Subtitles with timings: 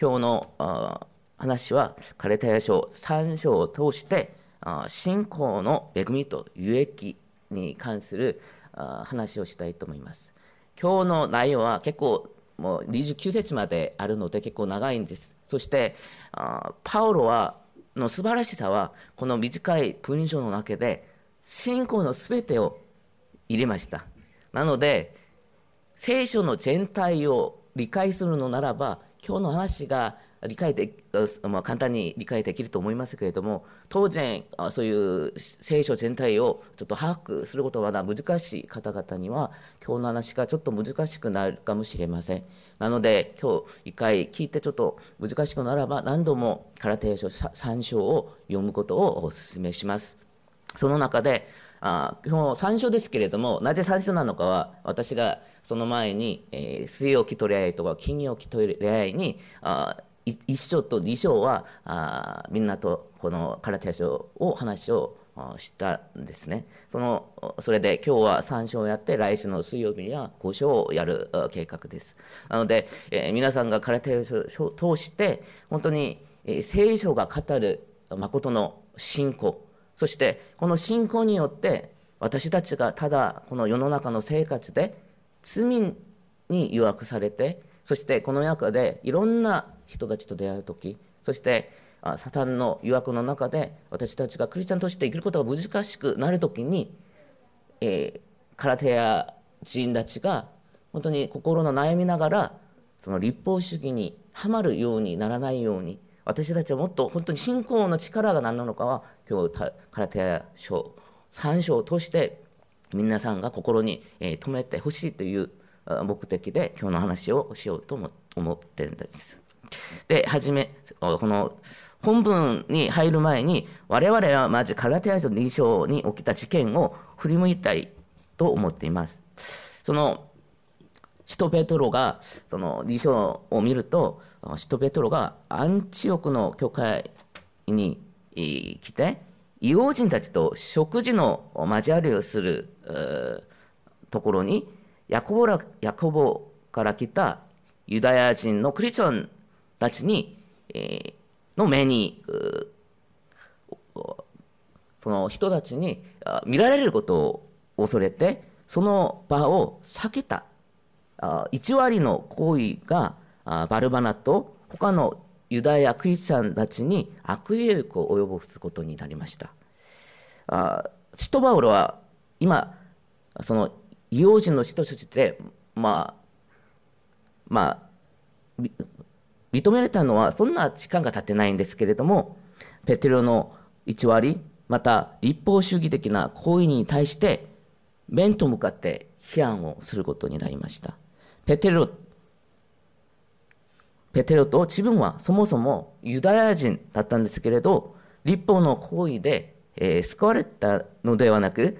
[0.00, 4.32] 今日の話はカレタヤ書3章を通して
[4.86, 7.16] 信仰の恵みと有益
[7.50, 8.40] に関する
[8.72, 10.32] 話をしたいと思います。
[10.80, 15.34] 今日の内容は結構もう29節まであるので結構長いんです。
[15.48, 15.96] そして
[16.84, 17.56] パウロは
[17.96, 21.08] の素晴らしさはこの短い文章の中で
[21.42, 22.78] 信仰のすべてを
[23.48, 24.04] 入れました。
[24.52, 25.16] なので
[25.96, 30.16] 聖書の全体を理解するのならば今日の話が
[30.46, 30.92] 理解で、
[31.42, 39.50] まあ、簡単に理解できると思いますけれども当然そういう聖書全体をちょっと把握することはまだ難しい方々には
[39.84, 42.44] 今日の話がちょっと難しくなるかもしれません。
[42.78, 50.18] なので今日一回聞いてちょっと難しくならば何度も空手書3章を読むことをお勧めします。
[50.76, 51.48] その中で
[51.80, 65.16] あ今日3章ですけれどもなぜ3章なのかは私がその前に、えー、水曜日取り合いとか金曜日取り合いにあ1章と2章はあみんなとこの空手書を話を
[65.56, 66.66] したんですね。
[66.88, 72.16] そのそれで今日は3章をやって来週の水曜日には5章をやる計画です。
[72.48, 79.67] なので、えー、皆さんが空手書を通して本当に、え、聖書が語る誠の信仰
[79.98, 84.96] そしてこの信仰によって私たちがただこの世の中の生活で
[85.42, 91.72] 罪に誘惑されてそしてこの中でいろんな人たちと出会う時そして
[92.16, 96.94] サタンの誘惑の中で私たちがクリスチャンとして生きることが難しくなる時に、
[97.80, 98.20] えー、
[98.56, 100.46] 空手や人たちが
[100.92, 102.52] 本当に心の悩みながら
[103.00, 110.94] その立法主義にはまるようにならないように私たちはもっと本当に信仰の力が何なのかは今日空手書
[111.32, 112.42] 3章を通して
[112.92, 115.50] 皆さんが心に留めてほしいという
[116.04, 117.98] 目的で今日の話をしようと
[118.36, 119.40] 思ってるんです。
[120.06, 121.56] で、はじめ、この
[122.02, 127.90] 本文に入る前に我々はまず空手書2章に起きた事件を振り向いたい
[128.36, 129.22] と思っています。
[129.82, 130.27] その
[131.28, 134.22] 使徒ペトロがその辞書を見ると
[134.56, 137.10] 使徒ペトロがアンチオクの教会
[137.66, 138.00] に
[138.34, 139.18] 来て
[139.60, 142.70] 異邦人たちと食事の交わりをする
[144.10, 144.66] ところに
[145.08, 147.40] ヤコボらヤコボから来た
[147.86, 149.28] ユダヤ人のクリスチャン
[149.78, 151.12] たちに、えー、
[151.58, 152.24] の目に
[155.02, 156.02] その人たちに
[156.46, 160.47] 見られることを恐れてその場を避けた。
[161.18, 163.14] 1割の行為が
[163.44, 165.20] バルバナと他の
[165.50, 169.50] ユダヤクリスチャンたちに悪影響を及ぼすことになりました。
[171.14, 171.98] 使徒バウロは
[172.40, 172.74] 今
[173.40, 173.72] その
[174.10, 175.38] 異様人の使徒として
[175.74, 176.22] まあ
[177.48, 177.88] ま
[178.58, 178.62] あ
[179.52, 182.36] 認められたのはそんな時間が経ってないんですけれども
[182.86, 183.54] ペテロの
[183.86, 187.46] 1割また立法主義的な行為に対して
[188.08, 190.94] 面と向かって批判をすることになりました。
[191.48, 191.88] ペテロ、
[194.12, 201.78] ペテロと自分はそもそもユダヤ人だったんですけれど、立法の行為で、えー、救われたのではなく、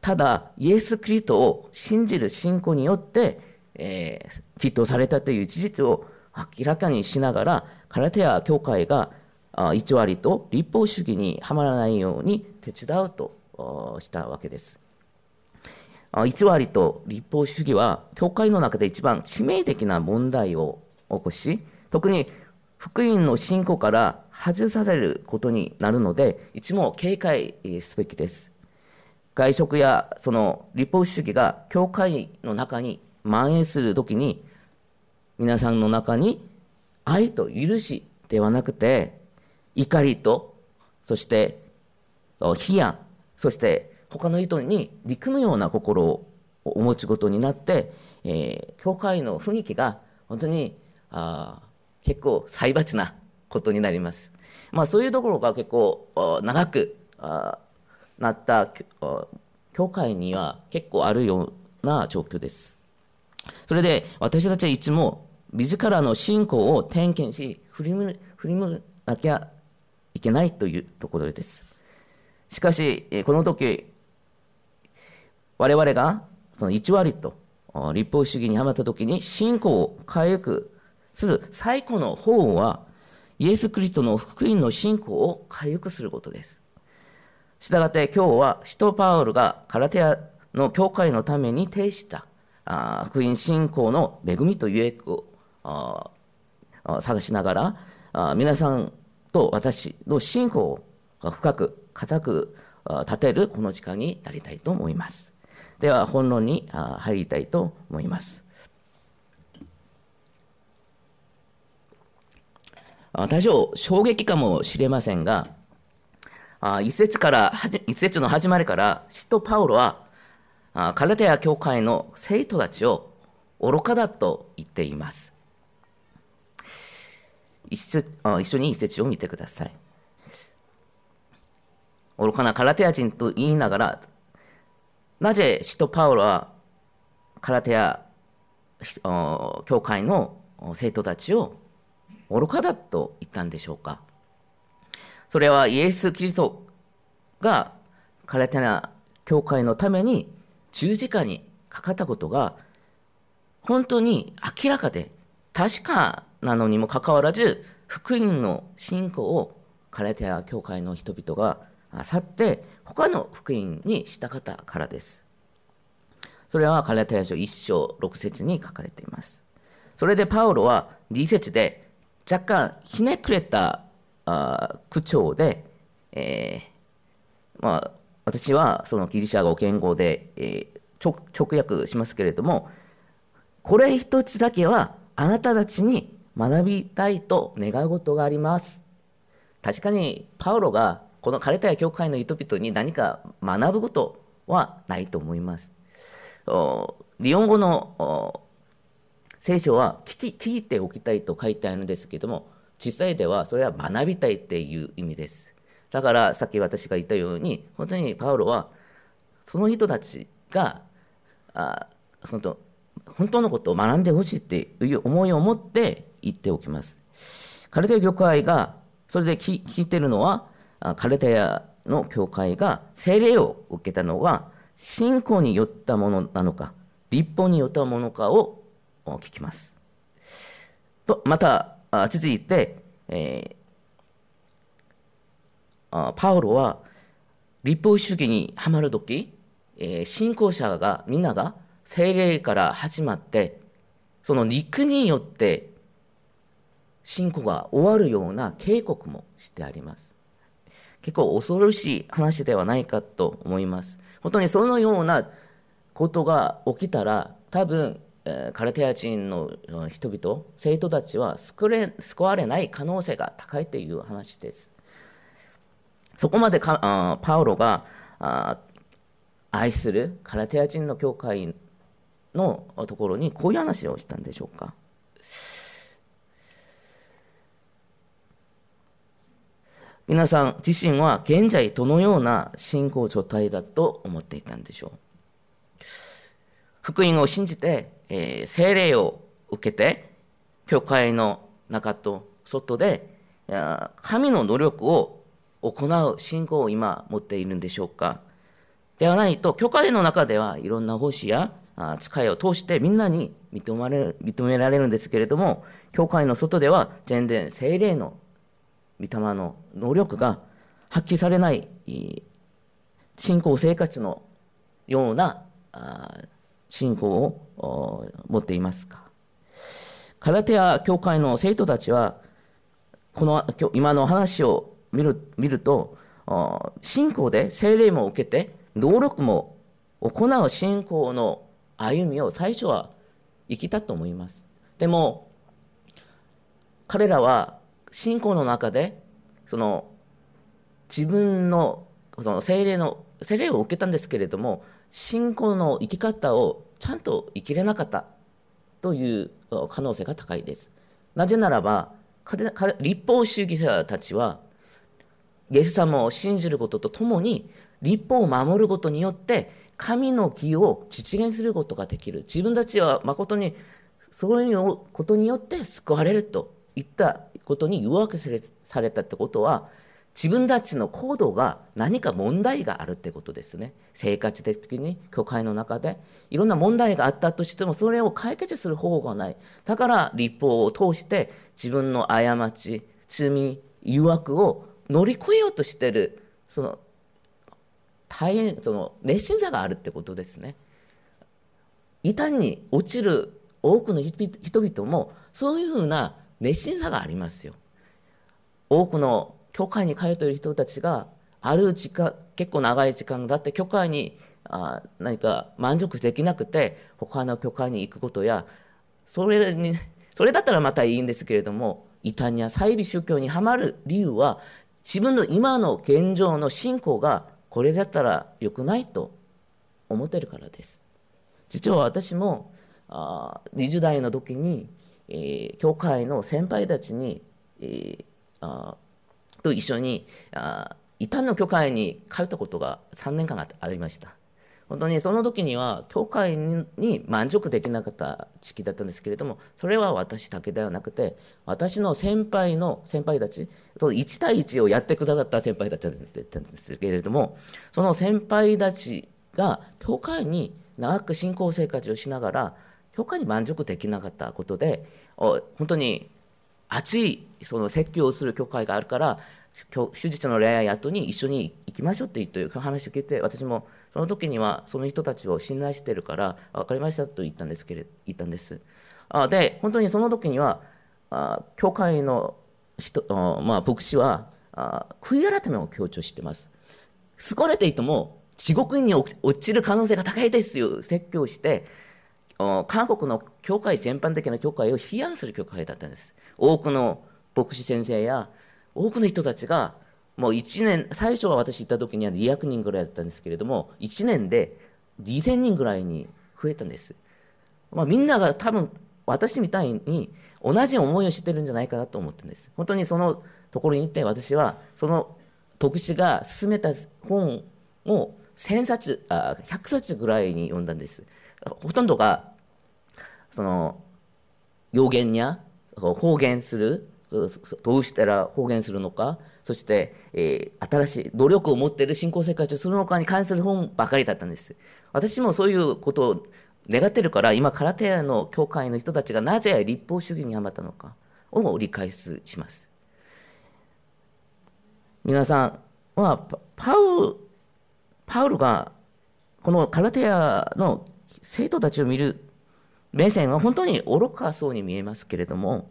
[0.00, 3.38] ただ、イエス・キリストを信じる信仰によって、
[3.76, 6.04] えー、きっとされたという事実を
[6.58, 9.12] 明らかにしながら、カラテア教会が
[9.52, 14.81] 1割と立法主義にはまらないように手伝うとしたわけです。
[16.14, 20.80] 偽りと立法主義は、教会の中で一番致命的な問題を
[21.10, 22.26] 起こし、特に
[22.76, 28.50] 福音の信仰から外されることになるので、いつも警戒すべきです。
[29.34, 34.44] 外食やその立法主義が教会の中に蔓延するときに、
[35.38, 36.46] 皆さんの中に
[37.04, 39.18] 愛と許しではなくて、
[39.74, 40.54] 怒りと、
[41.02, 41.62] そして
[42.40, 42.98] 批判、
[43.36, 46.28] そして他の人に憎むような心を
[46.64, 47.92] お持ちことになって、
[48.24, 50.76] えー、教会の雰囲気が本当に
[51.10, 51.60] あ
[52.04, 53.14] 結構裁罰な
[53.48, 54.30] ことになります。
[54.70, 56.08] まあ、そういうところが結構
[56.42, 56.96] 長く
[58.18, 58.68] なった
[59.72, 62.74] 教会には結構あるような状況です。
[63.66, 69.48] それで私たちはいつも自らの信仰を点検し振り向振り向なきゃ
[70.14, 71.64] いけないというところです。
[72.48, 73.86] しかし、この時、
[75.62, 76.24] 我々が
[76.58, 77.36] その1割と
[77.94, 80.72] 立法主義にはまった時に信仰を回復
[81.14, 82.80] する最古の方は
[83.38, 86.60] イエス・クリストの福音の信仰を回復することです。
[87.60, 90.18] したがって今日は使徒パウルがカラテア
[90.52, 92.26] の教会のために呈した
[93.04, 95.24] 福音信仰の恵みという益を
[97.00, 97.76] 探しなが
[98.12, 98.92] ら、皆さん
[99.32, 100.82] と私の信仰
[101.22, 102.56] を深く、固く
[103.06, 105.31] 立てるこの時間になりたいと思います。
[105.82, 108.44] では、本論に入りたいと思います。
[113.12, 115.48] 多少衝撃かもしれませんが、
[116.82, 117.52] 一節から、
[117.88, 120.04] 一節の始まりから、使徒パウロは、
[120.94, 123.10] カルテア教会の生徒たちを
[123.58, 125.34] 愚かだと言っています。
[127.68, 128.04] 一
[128.40, 129.72] 一緒に一節を見てください。
[132.18, 134.00] 愚かなカラテア人と言いながら、
[135.22, 136.48] なぜ使徒パウロは
[137.40, 138.00] カラテア
[139.04, 140.36] 教会の
[140.74, 141.54] 生徒たちを
[142.28, 144.00] 愚かだと言ったんでしょうか。
[145.28, 146.66] それはイエス・キリスト
[147.40, 147.70] が
[148.26, 148.90] カラテア
[149.24, 150.28] 教会のために
[150.72, 152.56] 十字架にかかったことが
[153.60, 154.34] 本当に
[154.64, 155.12] 明らかで
[155.52, 159.56] 確かなのにもかかわらず福音の信仰を
[159.92, 161.70] カラテア教会の人々が
[162.04, 165.26] 去って他の福音にした方からです。
[166.48, 169.44] それはカラテア書1章6節に書かれています。
[169.96, 171.88] それでパウロは2節で
[172.30, 173.84] 若干ひねくれた
[174.24, 175.64] あ口調で、
[176.12, 177.90] えー、まあ、
[178.24, 182.68] 私はそのギリシャ語言語で、えー、直訳しますけれども、
[183.62, 188.82] これ一つだけはあなたたちに学びたいと願うことがあります。
[189.60, 195.70] 確かにパウロがこのカレタヤ教会の人々に何か学ぶことはないと思います。
[196.44, 198.42] 日本語の
[199.38, 202.50] 聖書は聞き聞いておきたいと書いてあるんですけども、
[202.84, 205.54] 実際ではそれは学びたいっていう意味です。
[205.90, 208.68] だからさっき私が言ったように、本当にパウロは
[209.44, 210.82] その人たちが
[211.54, 211.86] あ
[212.24, 212.56] その
[213.06, 217.68] 本当のことを学んでほしいっていう思いを持って言っておきます。
[217.70, 218.74] カルテ教会が
[219.06, 220.50] それで聞いてるのは、
[220.96, 226.72] カルテヤの教会が聖霊を受けたのは信仰によったものなのか、
[227.10, 228.62] 立法によったものかを
[229.04, 229.72] 聞きます。
[231.06, 231.76] とまた、
[232.08, 232.76] 続いて、
[233.08, 236.78] えー、パウロは
[237.64, 239.32] 立法主義にはまるとき、
[239.76, 243.60] えー、信仰者がみんなが聖霊から始まって、
[244.22, 245.70] その肉によって
[247.04, 250.14] 信仰が終わるような警告もしてあります。
[251.02, 253.98] 結構恐ろしい話ではないかと思います。
[254.20, 255.28] 本当にそのような
[255.94, 258.00] ことが起きたら、多分、
[258.52, 259.50] カルテア人の
[259.88, 264.70] 人々、生徒たちは救れ救われない可能性が高いという話です。
[266.16, 267.84] そこまでパウロが
[269.50, 271.52] 愛するカラテア人の教会
[272.32, 274.72] のところにこういう話をしたんでしょうか。
[280.12, 284.98] 皆さん自身は現在どのような信仰状態だと思っていたんでしょう？
[286.82, 290.12] 福音を信じて、えー、聖霊を受けて、
[290.66, 293.08] 教会の中と外で、
[293.96, 295.24] 神の努力を
[295.62, 298.20] 行う信仰を今持っているんでしょうか？
[298.98, 301.52] ではないと、教会の中ではいろんな奉仕や
[302.00, 303.74] 使いを通してみんなに認
[304.44, 308.18] められるんですけれども、教会の外では全然聖霊の
[309.00, 310.40] 御霊の能力が
[310.88, 311.68] 発揮されない
[313.16, 314.22] 信仰生活の
[314.86, 315.42] ような
[316.68, 319.02] 信仰を持っていますか。
[320.18, 322.16] カラテア教会の生徒たちは
[323.14, 323.44] この
[323.74, 325.96] 今の話を見る見ると
[326.80, 329.56] 信仰で聖霊も受けて能力も
[330.00, 331.42] 行う信仰の
[331.76, 332.90] 歩みを最初は
[333.48, 334.46] 生きたと思います。
[334.78, 335.28] でも
[336.86, 337.58] 彼らは
[337.92, 339.00] 信仰の中で
[339.46, 339.84] その
[340.88, 348.06] 自分のその精霊の精霊を受けたんですけれども信仰の生き方をちゃんと生きれなかった
[348.80, 349.30] という
[349.70, 350.70] 可能性が高いです。
[351.14, 351.92] なぜならば
[352.80, 354.40] 立法主義者たちは
[355.50, 357.50] イエス様を信じることとともに
[357.82, 363.54] 立法を守ることによって神の義を実現することができる自分たちは誠に
[364.10, 369.68] そういうことによって救われるといったことに誘惑されたってことは
[370.14, 373.72] 自分たちの行動が何か問題があるってことですね。
[373.94, 375.98] 生活的に教会の中で。
[376.28, 379.36] いろんな問題があったとしてもそれを解決する方法がない。
[379.64, 386.78] だから立法を通して自分の過ち罪誘惑を乗り越えようとしてるその
[388.08, 390.56] 大変その熱心さがあるってことですね。
[392.02, 397.54] 異端に落ちる多くの人々もそういうふうな熱心さがありますよ。
[398.68, 401.06] 多くの教会に通っている人たちが
[401.40, 408.44] ある時間結構長い時間だって教会にあ何か満足できなくて他の教会に行くことや
[409.06, 409.74] それに
[410.14, 414.40] それだったらまたいいんですけれども異端や再美宗教にはまる理由は
[414.82, 419.12] 自分の今の現状の信仰がこれだったら良くないと
[419.88, 420.82] 思ってるからです。
[421.48, 422.50] 実は私も
[422.88, 424.68] あ20代の時に、
[425.08, 427.22] えー、教会の先輩たちに、
[427.60, 428.04] えー、
[428.40, 428.76] あ
[429.42, 434.14] と一緒にあ異端の教会に通ったことが3年間ありました。
[434.68, 445.94] 本当にその時には教会に満足できなかった時期だったんですけれどもそれは私だけではなくて私の先輩の先輩たち1対1をやってくださった先輩たちだっ
[446.24, 447.36] たんですけれども
[447.72, 452.54] その先輩たちが教会に長く信仰生活をしながら
[452.94, 454.84] 教会に満足できなかったことで
[455.16, 456.10] 本当に
[456.68, 459.18] 熱いその説教をする教会があるから
[459.92, 468.60] 手術の恋愛後に一緒に行きましょうって言って話を聞いて私もその時にはその人たちを信頼しているから分かりましたと言ったんですけれ言ったんです。
[469.10, 470.62] あで本当にその時には
[471.10, 472.34] あ教会の
[472.78, 473.04] 人、
[473.44, 476.48] まあ、牧師はあ悔い改めを強調しています。
[477.18, 481.66] 救われていても地獄に落ちる可能性が高いですよ説教して
[482.68, 486.14] 韓国の教会全般的な教会を批判する教会だったんです。
[486.38, 487.02] 多くの
[487.34, 488.28] 牧師先生や
[488.74, 489.74] 多くの人たちが
[490.16, 494.56] もう1年最初は私行った時には200人ぐらいだったんですけれども1年で
[495.02, 496.08] 2000人ぐらいに
[496.40, 496.94] 増えたんです、
[497.70, 498.70] まあ、みんなが多分
[499.06, 502.50] 私みたいに同じ思いをしてるんじゃないかなと思ってんです。
[502.56, 505.16] 本当にそのところに行って私はその
[505.60, 506.70] 牧師が勧めた
[507.08, 507.44] 本
[507.86, 511.04] を1000冊あ100冊ぐらいに読んだんです。
[511.60, 512.31] ほとんどが
[513.32, 513.82] その
[514.72, 515.40] 予言や
[515.76, 516.88] 方言する
[517.62, 524.56] どうしたら方言するのか、そして、えー、新しい努力を持っている信仰生活をするのかに関する本ばかりだったんです。
[524.92, 526.26] 私もそういうことを
[526.70, 530.94] 願ってるから、今、カラテアの教会の人たちがなぜ立法主義にハマったのか
[531.32, 532.70] を理解します。
[535.04, 535.58] 皆さん
[536.00, 536.16] は、
[536.56, 537.16] パウ
[538.06, 538.72] パウルが
[539.42, 542.24] このカラテアの生徒たちを見る
[542.92, 545.70] 目線は本当に愚かそうに見えますけれども、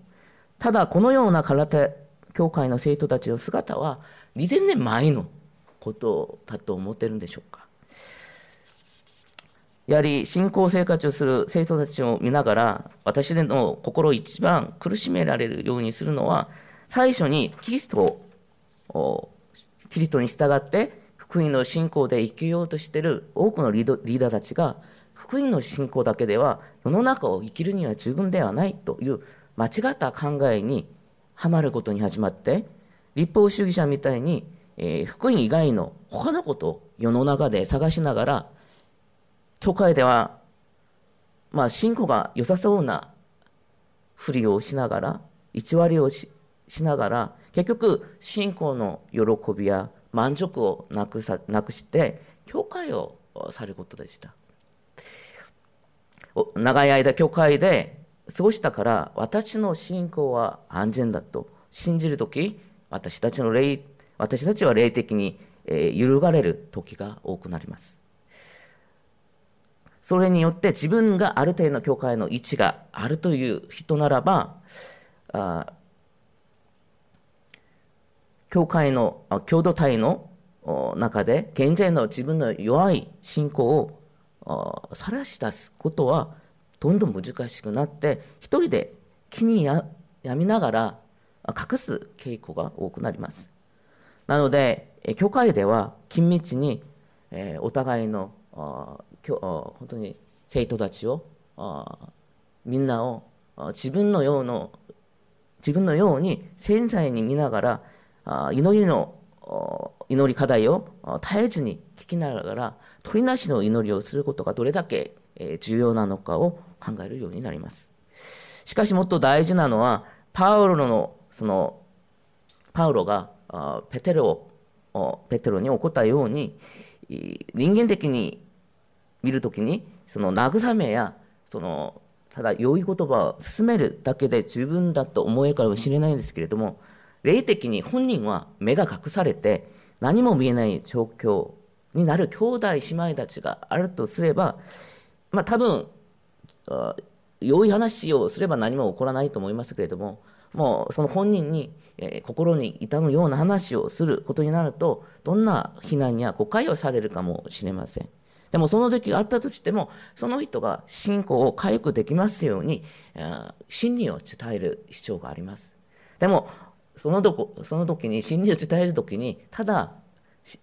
[0.60, 1.96] ただこのような空手
[2.34, 4.00] 教会の生徒たちの姿は
[4.36, 5.28] 2000年前の
[5.80, 7.62] ことだと思ってるんでしょうか。
[9.88, 16.50] やはり信仰生活をする生徒たちを見ながら私の心を一番苦しめられるようにするのは
[16.88, 18.22] 最初にキリスト
[18.90, 19.30] を
[19.90, 24.78] キリストに従って福音の信仰で生きようとしている多くのリーダーたちが
[25.14, 29.20] 福音の信仰だけでは世の中を生きるには十分ではないという
[29.56, 30.88] 間違った考えに
[31.36, 32.66] はまることに始まって
[33.16, 34.46] 立法主義者みたいに、
[34.78, 38.50] えー、福音以外の他のことを世の中で探しながら
[39.60, 40.40] 教会では
[41.52, 43.10] まあ信仰が良さそうな
[44.16, 45.22] ふりをしながら
[45.54, 46.30] 偽りをし
[46.82, 49.22] ながら結局信仰の喜
[49.58, 53.18] びや満足をなくさなくして教会を
[53.50, 54.34] されることでした。
[56.56, 62.60] 長い間教会でそうしたから私の信仰は安全だと信じるとき、
[62.90, 63.82] 私たちの霊、
[64.18, 68.00] 私たちは霊的に、え、揺るがれる時が多くなります。
[70.02, 74.58] それによって自分がある程度の教会の位置があるという人ならば、
[75.32, 75.74] あ
[78.50, 80.30] 教会の、共同体の
[80.98, 84.01] 中で現在の自分の弱い信仰を
[84.94, 86.34] 晒し出すことは
[86.80, 88.94] どんどん難しくなって一人で
[89.30, 89.86] 気にや
[90.24, 91.00] みながら
[91.48, 93.52] 隠す傾向が多くなります。
[94.28, 96.84] なので教会では緊密に
[97.60, 99.04] お互いの本
[99.88, 100.16] 当に
[100.48, 101.26] 生徒たちを
[102.66, 103.24] みんなを
[103.68, 104.72] 自分のようの
[105.60, 107.82] 自分のように繊細に見なが
[108.26, 109.16] ら祈りの
[110.10, 110.88] 祈り課題を
[111.22, 115.16] 絶えずに聞きながら鳥なしの祈りをすることがどれだけ
[115.60, 117.92] 重要なのかを考えるようになります。
[118.66, 121.82] しかしもっと大事なのは、パウロの、その、
[122.74, 123.32] パウロが
[123.90, 124.48] ペテロ
[124.94, 126.58] をペテロに起こったように、
[127.54, 128.46] 人間的に
[129.24, 131.16] 見るときに、その慰めや、
[131.50, 136.80] その、ただ良い言葉を進めるだけで十分だと思えるかもしれないんですけれども、
[137.24, 141.52] 霊的に本人は目が隠されて何も見えない状況
[141.94, 144.58] になる兄弟姉妹たちがあるとすれば、
[145.32, 145.88] まあ多分
[147.40, 150.22] 良い話をすれば何も起こらないと思いますけれども
[150.54, 158.10] もうその本人に、えー、心に痛むような話をすることになると、どんな非難や誤解をされるかもしれません。
[158.52, 162.84] でもその時があったとしても、その人が信仰を回復できますように、
[163.70, 165.78] 真理を伝える必要があります。
[166.20, 166.50] でも、
[166.98, 169.94] そのどその時に、真理を伝える時に、ただ、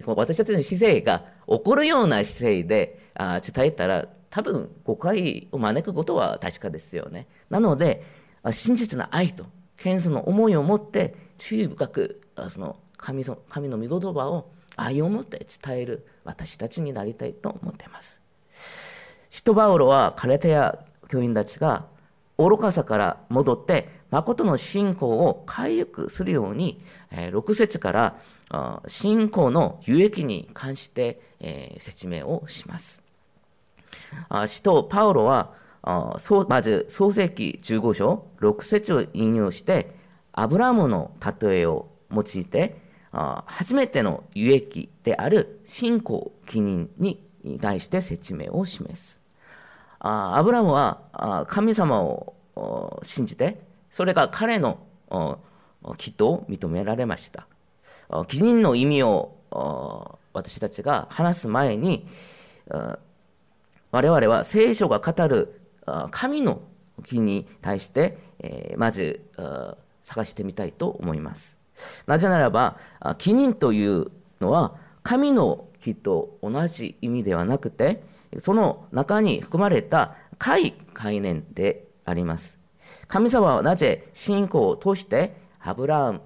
[0.04, 7.26] 私たちの姿勢が怒るような姿勢で伝えたら、多分誤解を招くことは確かですよね。
[7.48, 8.04] なので、
[8.52, 12.20] 真実な愛と謙遜の思いを持って注意深く
[12.50, 18.20] その神神の御言葉を愛を持って伝える私たちになりたいと思っています。
[19.30, 21.86] シトバウロはカレテヤ教員たちが
[22.36, 28.16] 愚かさから戻って誠の信仰を回復するように、6節から
[28.86, 31.20] 信仰の有益に関して
[31.78, 33.02] 説明をします。
[34.46, 35.52] 使徒パウロは
[36.48, 39.94] まず創世記15章6節を引用して
[40.32, 47.20] アブラムの例えを用いて初めての有益である信仰記念に
[47.60, 49.20] 対して説明を示す。
[50.00, 52.34] アブラムは神様を
[53.02, 54.78] 信じて、それが彼の
[55.10, 57.46] 祈祷を認められました。
[58.28, 59.34] 記念の意味を
[60.32, 62.06] 私たちが話す前に、
[63.90, 65.60] 我々は聖書が語る
[66.10, 66.60] 神の
[67.04, 68.18] 木に対して、
[68.76, 69.20] まず
[70.02, 71.56] 探してみたいと思います。
[72.06, 72.78] なぜならば、
[73.18, 74.10] 起任という
[74.40, 78.02] のは、神の木と同じ意味ではなくて、
[78.40, 82.58] その中に含まれた解概念であります。
[83.06, 86.20] 神様はなぜ信仰を通してアブラー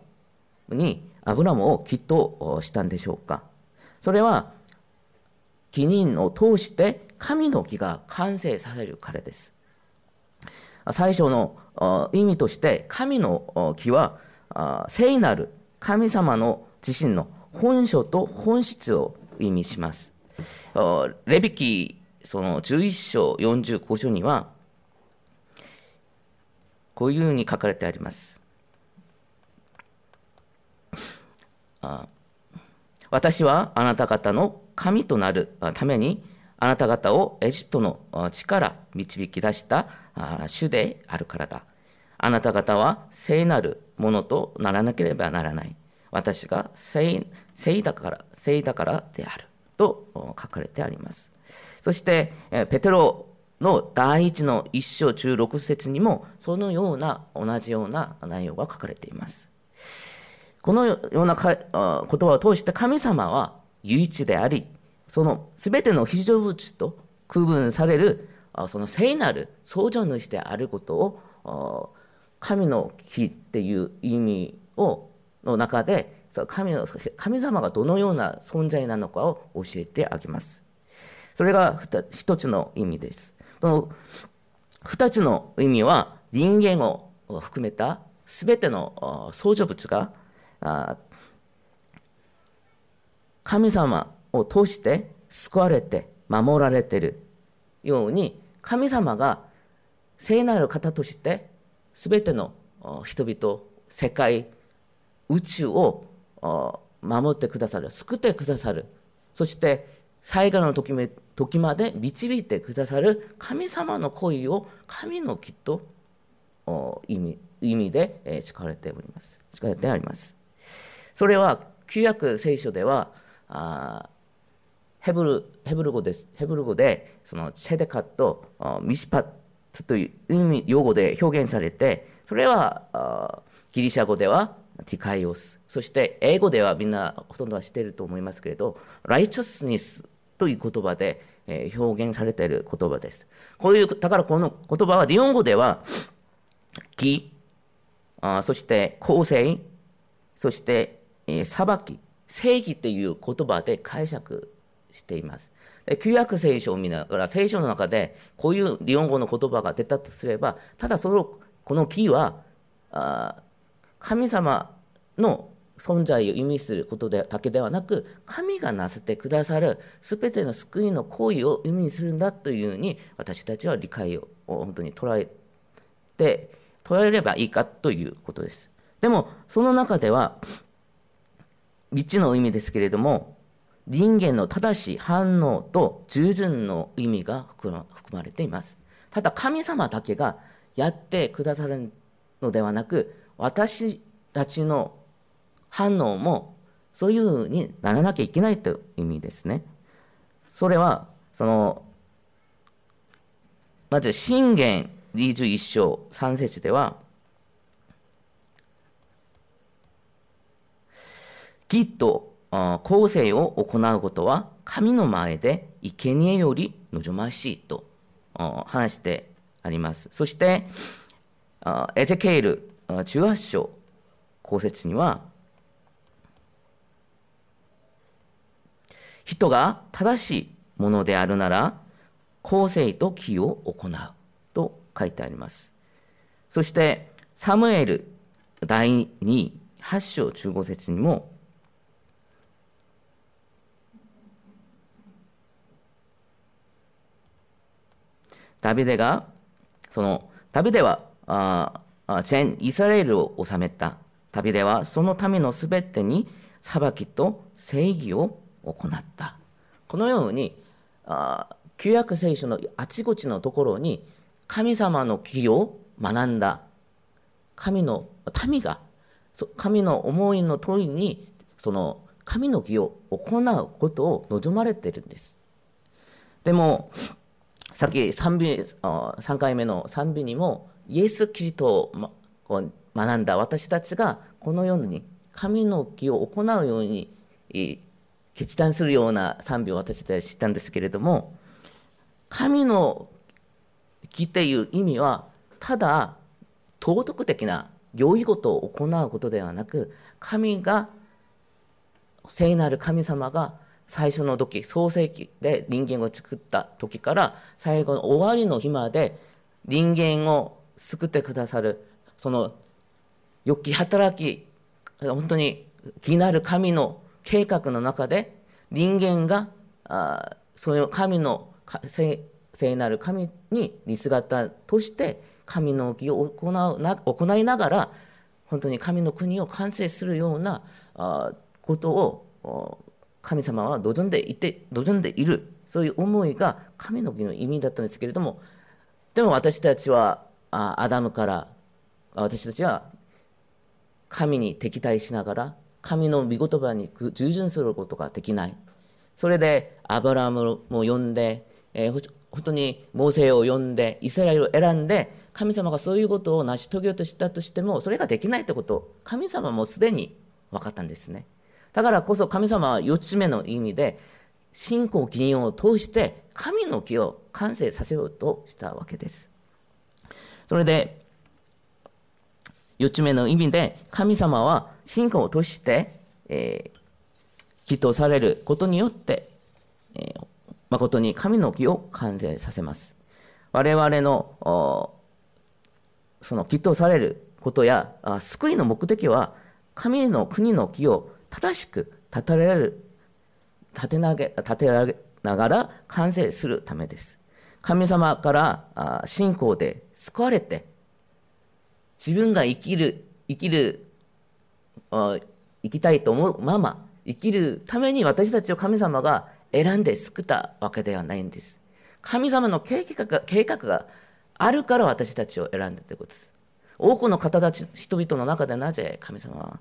[0.69, 3.43] ムに、アブラムをきっとしたんでしょうか。
[4.01, 4.53] それは、
[5.71, 9.55] 起任を通して神の木が完成させるからです。
[10.91, 11.57] 最初の
[12.13, 14.19] 意味として神の木は
[14.89, 15.51] 聖なる
[15.81, 20.13] 神様の自身の本性と本質を意味します。
[21.25, 24.49] レビキその11章45章には
[26.95, 28.42] こういうふうに書かれてあります。
[33.11, 36.23] 私はあなた方の神となるために
[36.59, 39.89] あなた方をエジプトの地から導き出した
[40.47, 41.65] 主であるからだ。
[42.19, 45.75] あなた方は聖なるものとならなければならない。
[46.11, 49.47] 私が聖聖だから、聖だからである。
[49.77, 51.33] と書かれてあります。
[51.81, 53.27] そして、ペテロ
[53.61, 59.49] の第一の一章16節にも、そのような、同じような内容が書かれています。
[60.63, 64.67] このような言葉を通して神様は唯一であり、
[65.09, 66.99] その全ての非常物と
[67.29, 68.29] 区分される
[68.69, 71.95] その聖なる創造主であることを
[72.39, 75.11] 神の木っていう意味を
[75.45, 80.63] の中で神の神様がどのような存在なのかを教えてあげます。
[81.35, 83.35] それが一つの意味です。
[83.61, 83.89] その
[84.85, 90.13] 二つの意味は人間を含めた全ての創造物が
[93.43, 97.21] 神様を通して救われて守られている
[97.83, 99.41] ように神様が
[100.19, 101.51] 聖なる方として
[101.95, 102.53] 全ての
[103.05, 104.47] 人々世界
[105.29, 106.05] 宇宙を
[107.03, 108.87] 守ってくださる救ってくださる。
[109.35, 109.89] そして
[110.23, 115.83] 災害の時まで導いてくださる神様の恋を神のきっと
[117.09, 119.41] 意味意味で使われております。
[119.51, 120.37] 使われてあります。
[121.15, 123.11] それは旧約聖書では
[123.49, 124.09] あ
[125.01, 126.29] ヘブルヘブル語です。
[126.37, 129.25] ヘブル語で、そのチェデカとミシパ
[129.73, 141.21] ツという意味、用語で表現されて、それはギリシャ語ではティカイオス、そして英語ではみんなほとんどは知っていると思いますけれど、ライチョスニスという言葉で
[141.77, 143.27] 表現されている言葉です。
[143.59, 145.83] こういう、だからこの言葉は日本語では、
[146.97, 147.33] 義、
[148.43, 149.59] そして公正、
[150.37, 151.02] そして
[151.45, 154.53] 裁き、正義という言葉で解釈
[154.93, 155.53] しています。
[156.01, 161.29] 旧約聖書を見ながら聖書の中でこういう日本語の言葉が出たとすればただその
[161.65, 162.41] この木は
[162.93, 163.43] あ
[163.99, 164.77] 神様
[165.19, 175.29] の存在を意味することでだけではなく神がなせてくださる全ての救いの行為を意味するんだというふうに私たちは理解を本当に捉え
[176.17, 176.51] て
[176.85, 178.71] 捉えればいいかということです。
[179.01, 180.39] でもその中では
[181.93, 183.37] 3つの意味ですけれども
[183.87, 188.79] 人間の正しい反応と従順の意味が含まれています。
[189.11, 190.39] ただ神様だけが
[190.75, 191.93] やってくださる
[192.41, 194.01] のではなく、私
[194.33, 194.95] たちの
[195.69, 196.55] 反応も
[196.93, 199.65] そういうふうにならなきゃいけないという意味ですね。
[200.47, 201.83] それは、その、
[203.91, 206.97] まず、信玄21章3節では、
[211.73, 212.35] きっと
[212.83, 217.87] 公正を行うことは神の前で生贄より望ましいと
[218.35, 219.31] 話して
[219.63, 220.11] あります。
[220.13, 220.67] そして、
[221.97, 223.71] エゼケール18章
[224.43, 225.23] 公説には、
[229.25, 231.81] 人が正しいものであるなら、
[232.43, 233.93] 公正と義を行う
[234.53, 235.73] と書いてあります。
[236.51, 238.13] そして、サムエル
[238.61, 241.32] 第2、8章15節にも、
[248.63, 249.27] ダビデが、
[249.91, 251.83] その、ダビデは、あ
[252.23, 253.97] 全イスラエルを治めた。
[254.33, 256.27] ダビデはその民のすべてに
[256.61, 259.37] 裁きと正義を行った。
[259.89, 260.63] このように、
[261.05, 264.07] あ旧約聖書のあちこちのところに
[264.47, 266.61] 神様の義を学んだ
[267.57, 268.09] 神の
[268.49, 268.79] 民が
[269.57, 275.39] 神の思いの通りにその神の義を行うことを望まれているんです。
[276.45, 276.91] でも
[277.75, 281.93] さっき賛美3回目の賛美にもイエス・キリスト
[282.49, 287.17] を学んだ私たちがこのように神の義を行うように
[288.35, 291.35] 決断するような賛美を私たちは知ったんですけれども
[292.29, 293.09] 神の
[294.11, 295.27] 義っていう意味は
[295.59, 296.17] ただ
[296.81, 300.89] 道徳的な良いことを行うことではなく神が
[302.27, 303.55] 聖なる神様が
[303.93, 309.19] 最初の時創世記で人間を作った時から最後の終わりの日まで
[309.67, 311.85] 人間を救ってくださる
[312.17, 312.55] その
[313.45, 314.47] 良き働き
[314.99, 315.67] 本当に
[316.01, 318.35] 気になる神の計画の中で
[318.71, 319.51] 人間が
[319.85, 321.53] あその神の
[321.85, 322.25] 聖
[322.77, 327.91] なる神に似姿として神の義を行うな行いながら
[328.47, 330.63] 本当に神の国を完成するような
[330.95, 331.91] あこと
[332.43, 332.82] を
[333.23, 335.53] 神様は望んでいて望んでいる。
[335.73, 338.43] そういう思いが神の義の意味だったんですけれども
[339.15, 341.49] でも私たちはあアダムから
[342.15, 342.91] 私たちは
[344.11, 348.57] 神に敵対しながら神の御言葉に従順することができない。
[349.17, 360.17] それでアブラムも呼んで、えー、本当にモーセを呼んでイスラエルを選んで神様がそういうことを成し遂げようとしたとしてもそれができないってこと神様もすでに
[360.51, 361.25] 分かったんですね。
[361.73, 363.99] だからこそ神様は4つ目の意味で
[364.53, 369.31] 信仰義人を通して神の木を完成させようとしたわけです
[370.49, 371.03] それで
[372.79, 376.79] 4つ目の意味で神様は信仰を通して、えー、
[377.69, 379.29] 祈祷されることによって、
[379.95, 380.27] えー、
[380.69, 382.97] 誠に神の木を完成させます。
[383.53, 384.95] 我々の
[386.21, 389.35] その祈祷されることや救いの目的は
[389.75, 392.85] 神の国の木を正しく立てられる
[393.75, 397.19] 立てなげ立てられながら完成するためです。
[397.63, 400.67] 神様から信仰で救われて
[401.97, 403.87] 自分が生きる生きる
[404.91, 405.21] 生
[405.71, 411.61] きたいと思うまま生きるために私たちを神様が選んで救ったわけではないんです。
[412.03, 413.87] 神様の計画が計画が
[414.35, 416.35] あるから私たちを選んだということです。
[416.79, 419.61] 多くの方たち、人々の中でなぜ神様は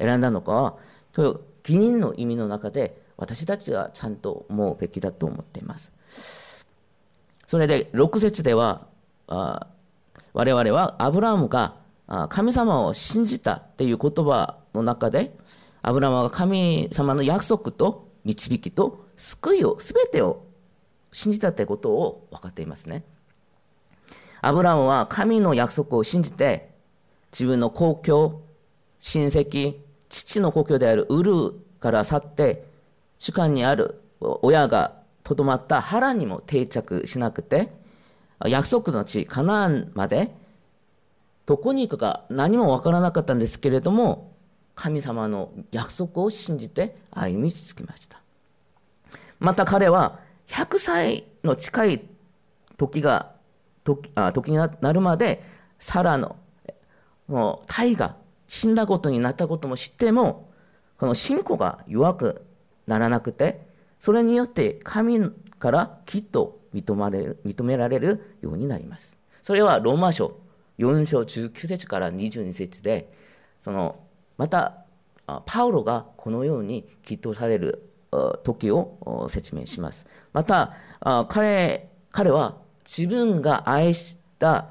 [0.00, 0.76] 選んだのかは、
[1.16, 1.40] 今日、
[1.72, 5.92] 義人の意味の中で私たちがちゃんと思うべきだと思っています。
[7.46, 8.86] それで、6節では、
[9.28, 9.66] あ
[10.32, 11.76] 我々はアブラハムが
[12.28, 15.36] 神様を信じたっていう言葉の中で、
[15.80, 20.44] アブラハムが神様の約束と導きと救いを、すべてを
[21.12, 23.04] 信じたってことを分かっていますね。
[24.40, 26.74] アブラハムは神の約束を信じて、
[27.32, 28.42] 自分の故郷、
[29.04, 32.64] 親戚、父の故郷であるウルーから去って、
[33.18, 37.70] 主観にある親がとどまった腹にも定着しなくて、
[38.46, 40.34] 約束の地、カナンまで、
[41.44, 44.32] どこに行くか何もわからなかったんですけれども、
[44.74, 48.22] 神様の約束を信じて歩み続きました。
[49.38, 52.02] また彼は100歳の近い
[52.78, 53.32] 時が、
[53.84, 55.44] 時あ時になるまで、
[55.78, 56.36] サラの
[57.28, 58.16] もうタイが
[58.54, 60.48] 死んだことになったことも知っても、
[60.96, 62.46] この信仰が弱く
[62.86, 63.66] ならなくて、
[63.98, 69.18] それによって神からきっと認められる認められるようになります。
[69.42, 70.38] それはローマ書
[70.78, 73.12] 4章19節から22節で
[73.64, 73.96] その
[74.36, 74.84] また
[75.46, 77.90] パウロがこのように祈祷される
[78.44, 80.06] 時を説明します。
[80.32, 80.74] また
[81.28, 84.68] 彼彼は自分が愛した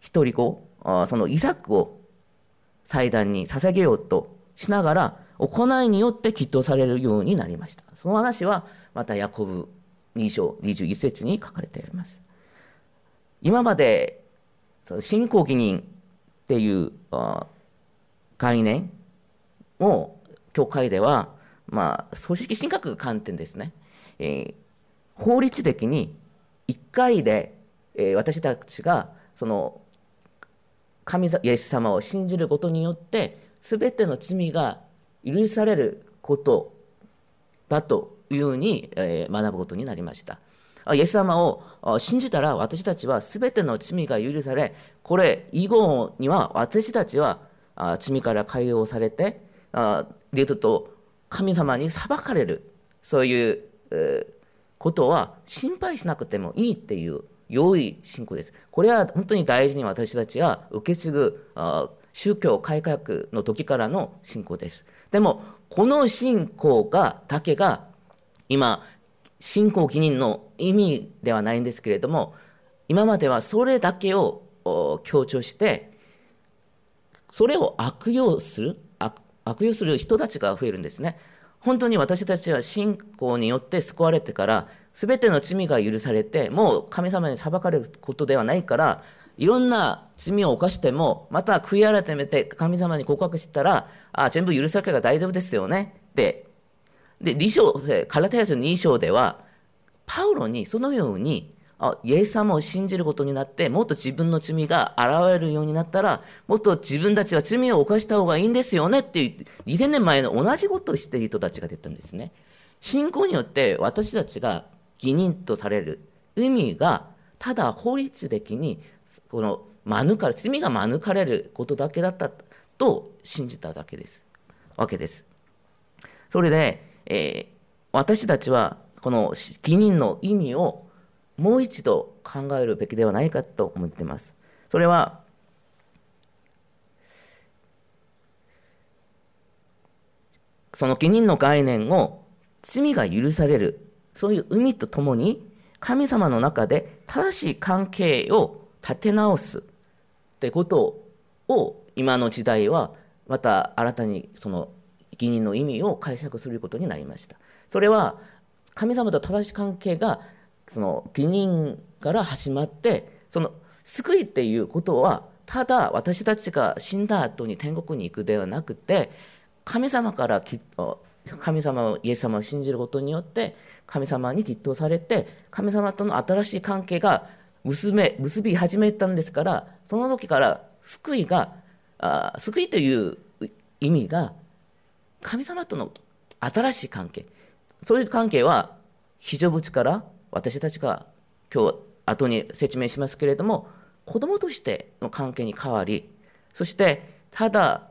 [0.00, 0.68] 一人子
[1.06, 1.99] そのイサクを
[2.90, 7.84] 祭壇に捧げようとしながら行いによって祈祷されるようになりました。
[7.94, 9.68] その話はまたヤコブ
[10.16, 12.20] 2章21節に書かれています。
[13.42, 14.24] 今まで
[14.98, 15.82] 信仰義人っ
[16.48, 16.90] ていう
[18.36, 18.90] 概念
[19.78, 20.16] を
[20.52, 21.28] 教会では、
[21.68, 23.70] まあ、組織神学観点ですね、
[24.18, 24.54] えー、
[25.14, 26.12] 法律的に
[26.66, 27.54] 1回で、
[27.94, 29.80] えー、私たちがその
[31.04, 34.80] 神イエス様を信じることによって全ての罪が
[35.24, 36.72] 許されること
[37.68, 40.38] だというふうに、学ぶことになりました。
[40.92, 47.40] イエス様を信じたら私たちは全ての罪が許され、これ以後には私たちは
[47.98, 49.40] 罪から解放されて、
[50.32, 50.94] リトと
[51.28, 53.64] 神様に裁かれる、そういう
[54.78, 58.54] ことは心配しなくてもいいっていう良い信仰です。
[58.70, 61.46] これは本当に大事に私たちは受け継ぐ
[62.12, 63.00] 宗教改革
[63.32, 64.86] の時からの信仰です。
[65.10, 67.88] でも、この信仰が、だけが、
[68.48, 68.84] 今、
[69.38, 72.34] 信仰義人の意味ではないんですけれども、
[72.88, 74.42] 今まではそれだけを
[75.04, 75.92] 強調して、
[77.30, 81.18] それを悪用する悪、悪用する人たちが増えるんですね。
[81.60, 89.02] 本当に私たちは信仰によって救われてから、すべての罪が許されて、もう神様に裁かれることではないから、
[89.36, 96.46] いろんな罪を犯しても、また悔い改めて神様に告白したら、あ全部許されるから大丈夫ですよねって。
[97.20, 99.40] で、2章、カラテヤ書2章では、
[100.06, 112.32] パウロにそのように、あイエス様を信じることになって、もっと自分の罪が現れるようになったら、もっと自分たちは罪を犯した方がいいんですよねっていう、2000年前の同じことをしている人たちが出たんですね。
[112.80, 114.64] 信仰によって私たちが
[115.02, 116.00] 義人とされる
[116.36, 117.08] 意味が、
[117.38, 118.82] ただ法律的に
[119.30, 122.30] この免れ罪が免れることだけだった
[122.76, 124.26] と信じただけです
[124.76, 125.24] わけです。
[126.28, 127.56] それで、えー、
[127.92, 130.86] 私たちはこの義人の意味を
[131.36, 134.34] もう一度考えるべきではないかと思っています。
[134.68, 135.20] それは
[140.74, 142.24] その義人の概念を
[142.62, 143.89] 罪が許される
[144.20, 149.62] そういう意味とともに神様の中で正しい関係を立て直すっ
[150.40, 151.00] てこと
[151.48, 152.90] を今の時代は
[153.28, 154.68] また新たにその
[155.12, 157.36] 義人の意味を解釈することになりました。
[157.70, 158.18] それは
[158.74, 160.20] 神様と正しい関係が
[160.68, 163.54] その義人から始まってその
[163.84, 169.10] 救いっていうことはただ私たちが死んだ後に天国に行くではなくて
[169.64, 170.42] 神様から
[171.26, 173.54] 神様をイエス様を信じることによって
[173.86, 177.26] 神様にきっされて神様との新しい関係が
[177.64, 181.54] 結め結び始めたんですからその時から救いが
[181.98, 183.18] あ救いという
[183.80, 184.32] 意味が
[185.20, 185.92] 神様との
[186.40, 187.26] 新しい関係。
[187.84, 188.76] そういう関係は
[189.18, 191.06] 非常口から私たちが
[191.52, 193.68] 今日後に説明しますけれども
[194.04, 196.10] 子供としての関係に変わり
[196.52, 197.88] そしてただ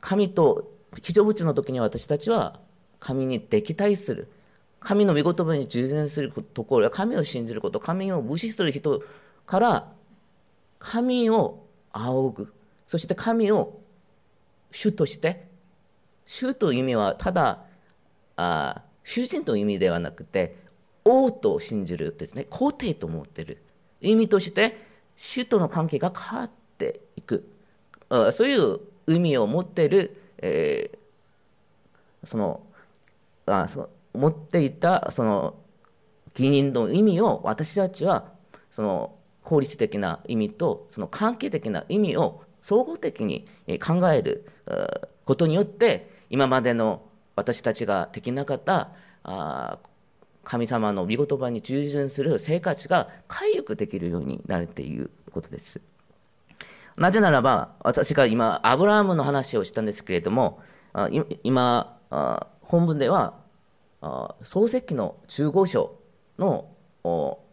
[0.00, 0.70] 神と
[1.02, 2.60] 非常口の時に私たちは
[2.98, 4.28] 神に敵対する。
[4.80, 9.02] 神の御言葉に従前するところや神を信じること神を無視する人
[9.46, 9.92] から
[10.78, 12.52] 神を仰ぐ。
[12.86, 13.80] そして神を
[14.70, 15.46] 主として
[16.26, 17.64] 主という意味はただ
[18.36, 20.56] あ主人という意味ではなくて
[21.04, 22.46] 王と信じるですね。
[22.50, 23.62] 皇帝と思ってる。
[24.00, 24.78] 意味として
[25.16, 27.48] 主との関係が変わっていく。
[28.10, 32.62] あそういう意味を持っている、えー、その
[33.46, 35.54] あその持っていたその
[36.34, 38.32] 義人の意味を私たちは
[38.70, 43.46] その法律的な意味とその関係的な意味を総合的に
[43.78, 44.50] 考える
[45.26, 47.02] ことによって今までの
[47.36, 48.90] 私たちができなかった
[49.22, 49.78] あ
[50.44, 55.80] 神様の御言葉に従順する生活が回復できるようになるということです。
[56.96, 60.60] なぜならば私が今アブラハムの話をしたんですけれども
[61.42, 61.98] 今
[62.64, 63.34] 本文では
[64.42, 65.94] 創世記の15章
[66.38, 66.68] の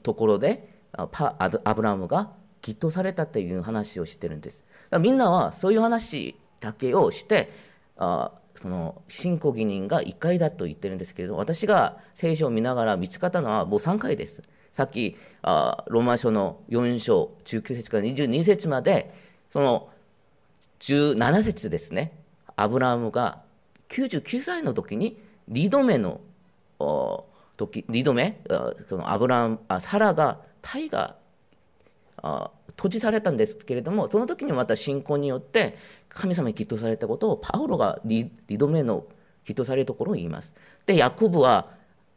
[0.04, 4.64] ところでアブラムがきっとされたという話をしてるんです。
[5.00, 7.52] みんなはそういう話だけをして
[7.98, 14.44] あその信仰義人が1回だと言ってるんですけれど私が聖書を見ながら見つかったのはもう3回です。
[14.74, 19.14] さっきあローマ書の4章19節から22節まで
[19.50, 19.90] その
[20.80, 22.14] 17節ですね
[22.56, 23.42] アブラムが
[23.92, 25.20] 99歳の時に
[25.52, 26.22] 2度目の
[27.58, 28.42] 時2度目
[28.90, 31.18] そのアブラムサラがタイが
[32.22, 35.78] 閉じされたんですけれどもその時にまた信仰によって
[36.10, 39.06] 神様に祈祷されたことをパウロが 2, 2度目の
[39.46, 40.54] 祈祷されるところを言います。
[40.86, 41.70] でヤコブは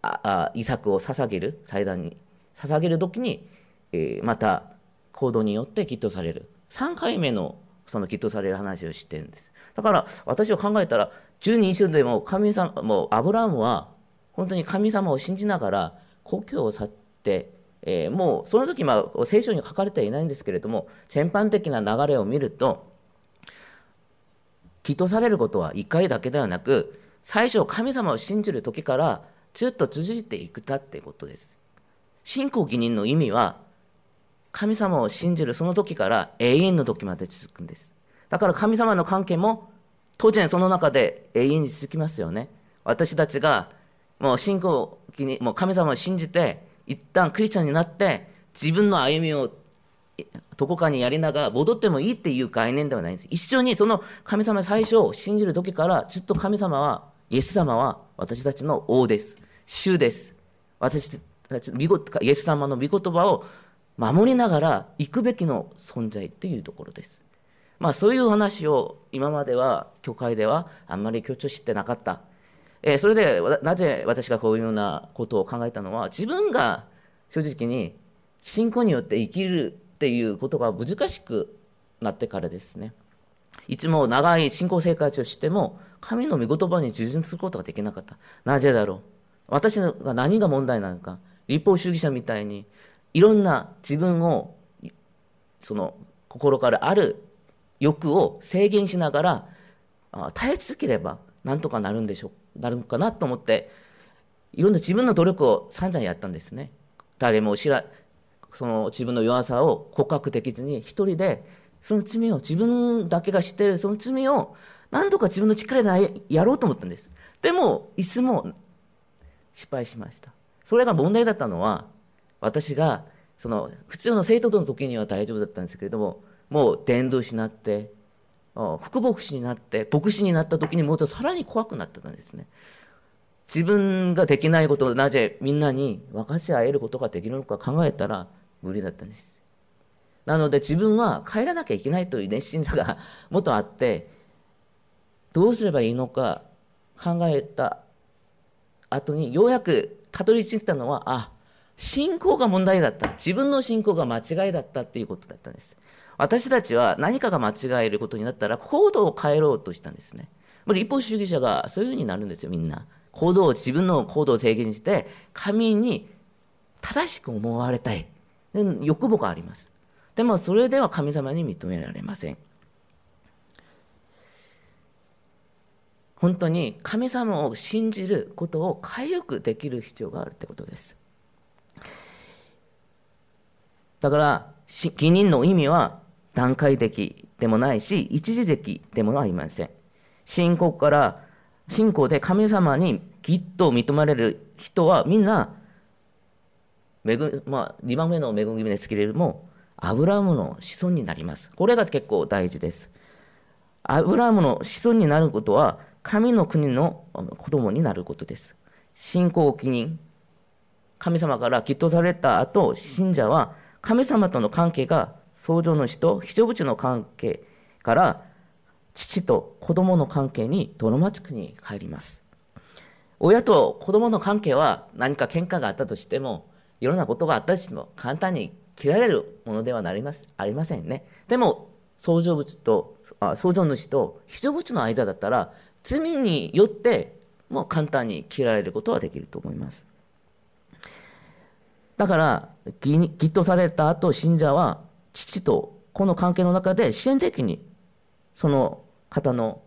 [0.02, 2.16] ああイサクを捧げる祭壇に
[2.54, 3.48] 捧げる時に、
[3.92, 4.64] えー、また
[5.12, 6.50] 行動によって祈祷される。
[6.70, 7.56] 3回目の
[7.86, 9.52] その祈祷される話をしてるんです。
[9.74, 11.10] だから私は考えたら
[11.44, 13.88] 12章でも神様もうアブラハムは
[14.32, 17.50] 本当に神様を信じながら故郷を去って、
[17.82, 22.90] えー、もうその時まあ聖書に書かれてはいないんですけれども全般的な流れを見ると
[24.84, 31.56] 祈祷されることは1回だけではなく最初神様を信じる時からずっと続いていくたってことです。
[32.22, 33.56] 信仰義人の意味は
[34.50, 37.92] 神様を信じるその時から永遠の時まで続くんです。
[38.30, 39.70] だから神様の関係も
[40.18, 42.48] 当然その中で永遠に続きますよね。
[42.84, 43.70] 私たちが
[44.18, 48.28] もう信仰にもう神様を信じて一旦クリスチャンになって
[48.60, 49.52] 自分の歩みを
[50.56, 53.28] どこかにやりながら戻ってもいいっていう概念ではないんです。
[53.30, 59.36] 一緒にその神様最初を信じる時からずっと神様はイエス様は私たちの王です。
[59.66, 60.34] 主です。
[60.78, 63.44] 私たちイエス様の御言葉を
[63.96, 67.23] 守りながら行くべきの存在というところです。
[67.78, 72.20] まあそういう話を今までは教会ではあんまり強調してなかった。
[72.82, 76.84] えー、それでなぜ私がこういうようなことを考えたのは自分が
[77.30, 77.96] 正直に
[78.40, 81.56] 信仰によって生きるっていうことが難しく
[82.00, 82.92] なってからですね。
[83.68, 88.18] いつも長い信仰生活をしても神の御言葉に従順することができなかった。
[88.44, 89.00] なぜだろう
[89.48, 91.18] 私が何が問題なのか。
[91.48, 92.66] 立法主義者みたいに
[93.12, 94.56] いろんな自分を
[95.60, 95.94] その
[96.28, 97.23] 心からある
[97.84, 99.48] 欲を制限しながら
[100.32, 103.70] 耐え続ければなんとかなるんでしょうなるのかなと思って
[104.54, 106.70] いろんな自分の努力を散々やったんですね。
[107.18, 107.84] 誰も知ら
[108.52, 111.44] その自分の弱さを告白できずに一人で
[111.82, 114.56] その罪を自分だけが知ってるその罪を
[114.90, 117.10] 何とか自分の力でやろうと思ったんです。
[117.42, 118.52] でもいつも
[119.52, 120.30] 失敗しました。
[120.64, 121.84] それが問題だったのは
[122.40, 123.04] 私が
[123.36, 126.22] その普通の生徒との時には大丈夫だったんですけれども
[126.54, 127.92] もう伝道師になって
[128.80, 132.46] 副牧師になって牧師になった時にもっとさらに怖くなったんですね
[133.46, 138.28] 自分ができないことをなぜみんなに分かち合えることができるのか考えたら
[138.62, 139.38] 無理だったんです
[140.24, 142.96] なので自分は帰らなきゃいけないという熱心さが
[143.28, 144.08] もっとあって
[145.32, 146.42] どうすればいいのか
[146.96, 147.80] 考えた
[148.88, 151.30] 後にようやくたどり着いたのは、あ、
[151.76, 153.08] 信仰が問題だった。
[153.08, 155.76] 自分の信仰が間違いだったっていうことだったんです。
[156.16, 160.28] 私たちは何かが間違えることになったら行動を変えろうとしたんですね。
[160.66, 162.86] 立法主義者がそういうふうになるんですよ、みんな。
[163.12, 166.08] 行動を、自分の行動を制限して、神に
[166.80, 168.06] 正しく思われたい。
[168.80, 169.70] 欲望があります。
[170.14, 172.38] でもそれでは神様に認められません。
[176.16, 180.96] 本当に神様を信じることを回復できる必要があるってことです。
[184.00, 186.00] だから、義人の意味は
[186.34, 189.70] 段階的でもないし、一時的でもありません。
[190.24, 191.24] 信仰から、
[191.68, 195.54] 信仰で神様にきっと認められる人はみんな、
[197.06, 197.16] 恵
[197.46, 201.50] まあ、2番目の恵みですけれども、アブラムの子孫になります。
[201.54, 202.90] これが結構大事です。
[203.82, 207.04] アブラムの子孫になることは、神の国の
[207.38, 208.56] 子供になることです。
[208.94, 209.98] 信仰を機に、
[210.98, 217.42] 神様から祈祷された後、信者は神様との関係が創造主と非常口の関係
[217.82, 218.22] から
[218.94, 222.22] 父と子供の関係にドラマチックに入ります。
[223.20, 226.46] 親と子供の関係は何か喧嘩があったとしても、
[226.80, 231.04] いろんなことがあったとしても簡単に切られるものではなりますありませんね。
[231.28, 231.68] でも、
[231.98, 237.18] 創造物と、あ創造主と非常物の間だったら、罪によって
[237.50, 239.86] もう簡単に切られることはできると思います。
[241.96, 242.48] だから、
[242.80, 244.82] ぎっとされた後、信者は
[245.14, 247.64] 父とこの関係の中で自然的に
[248.34, 249.62] その方の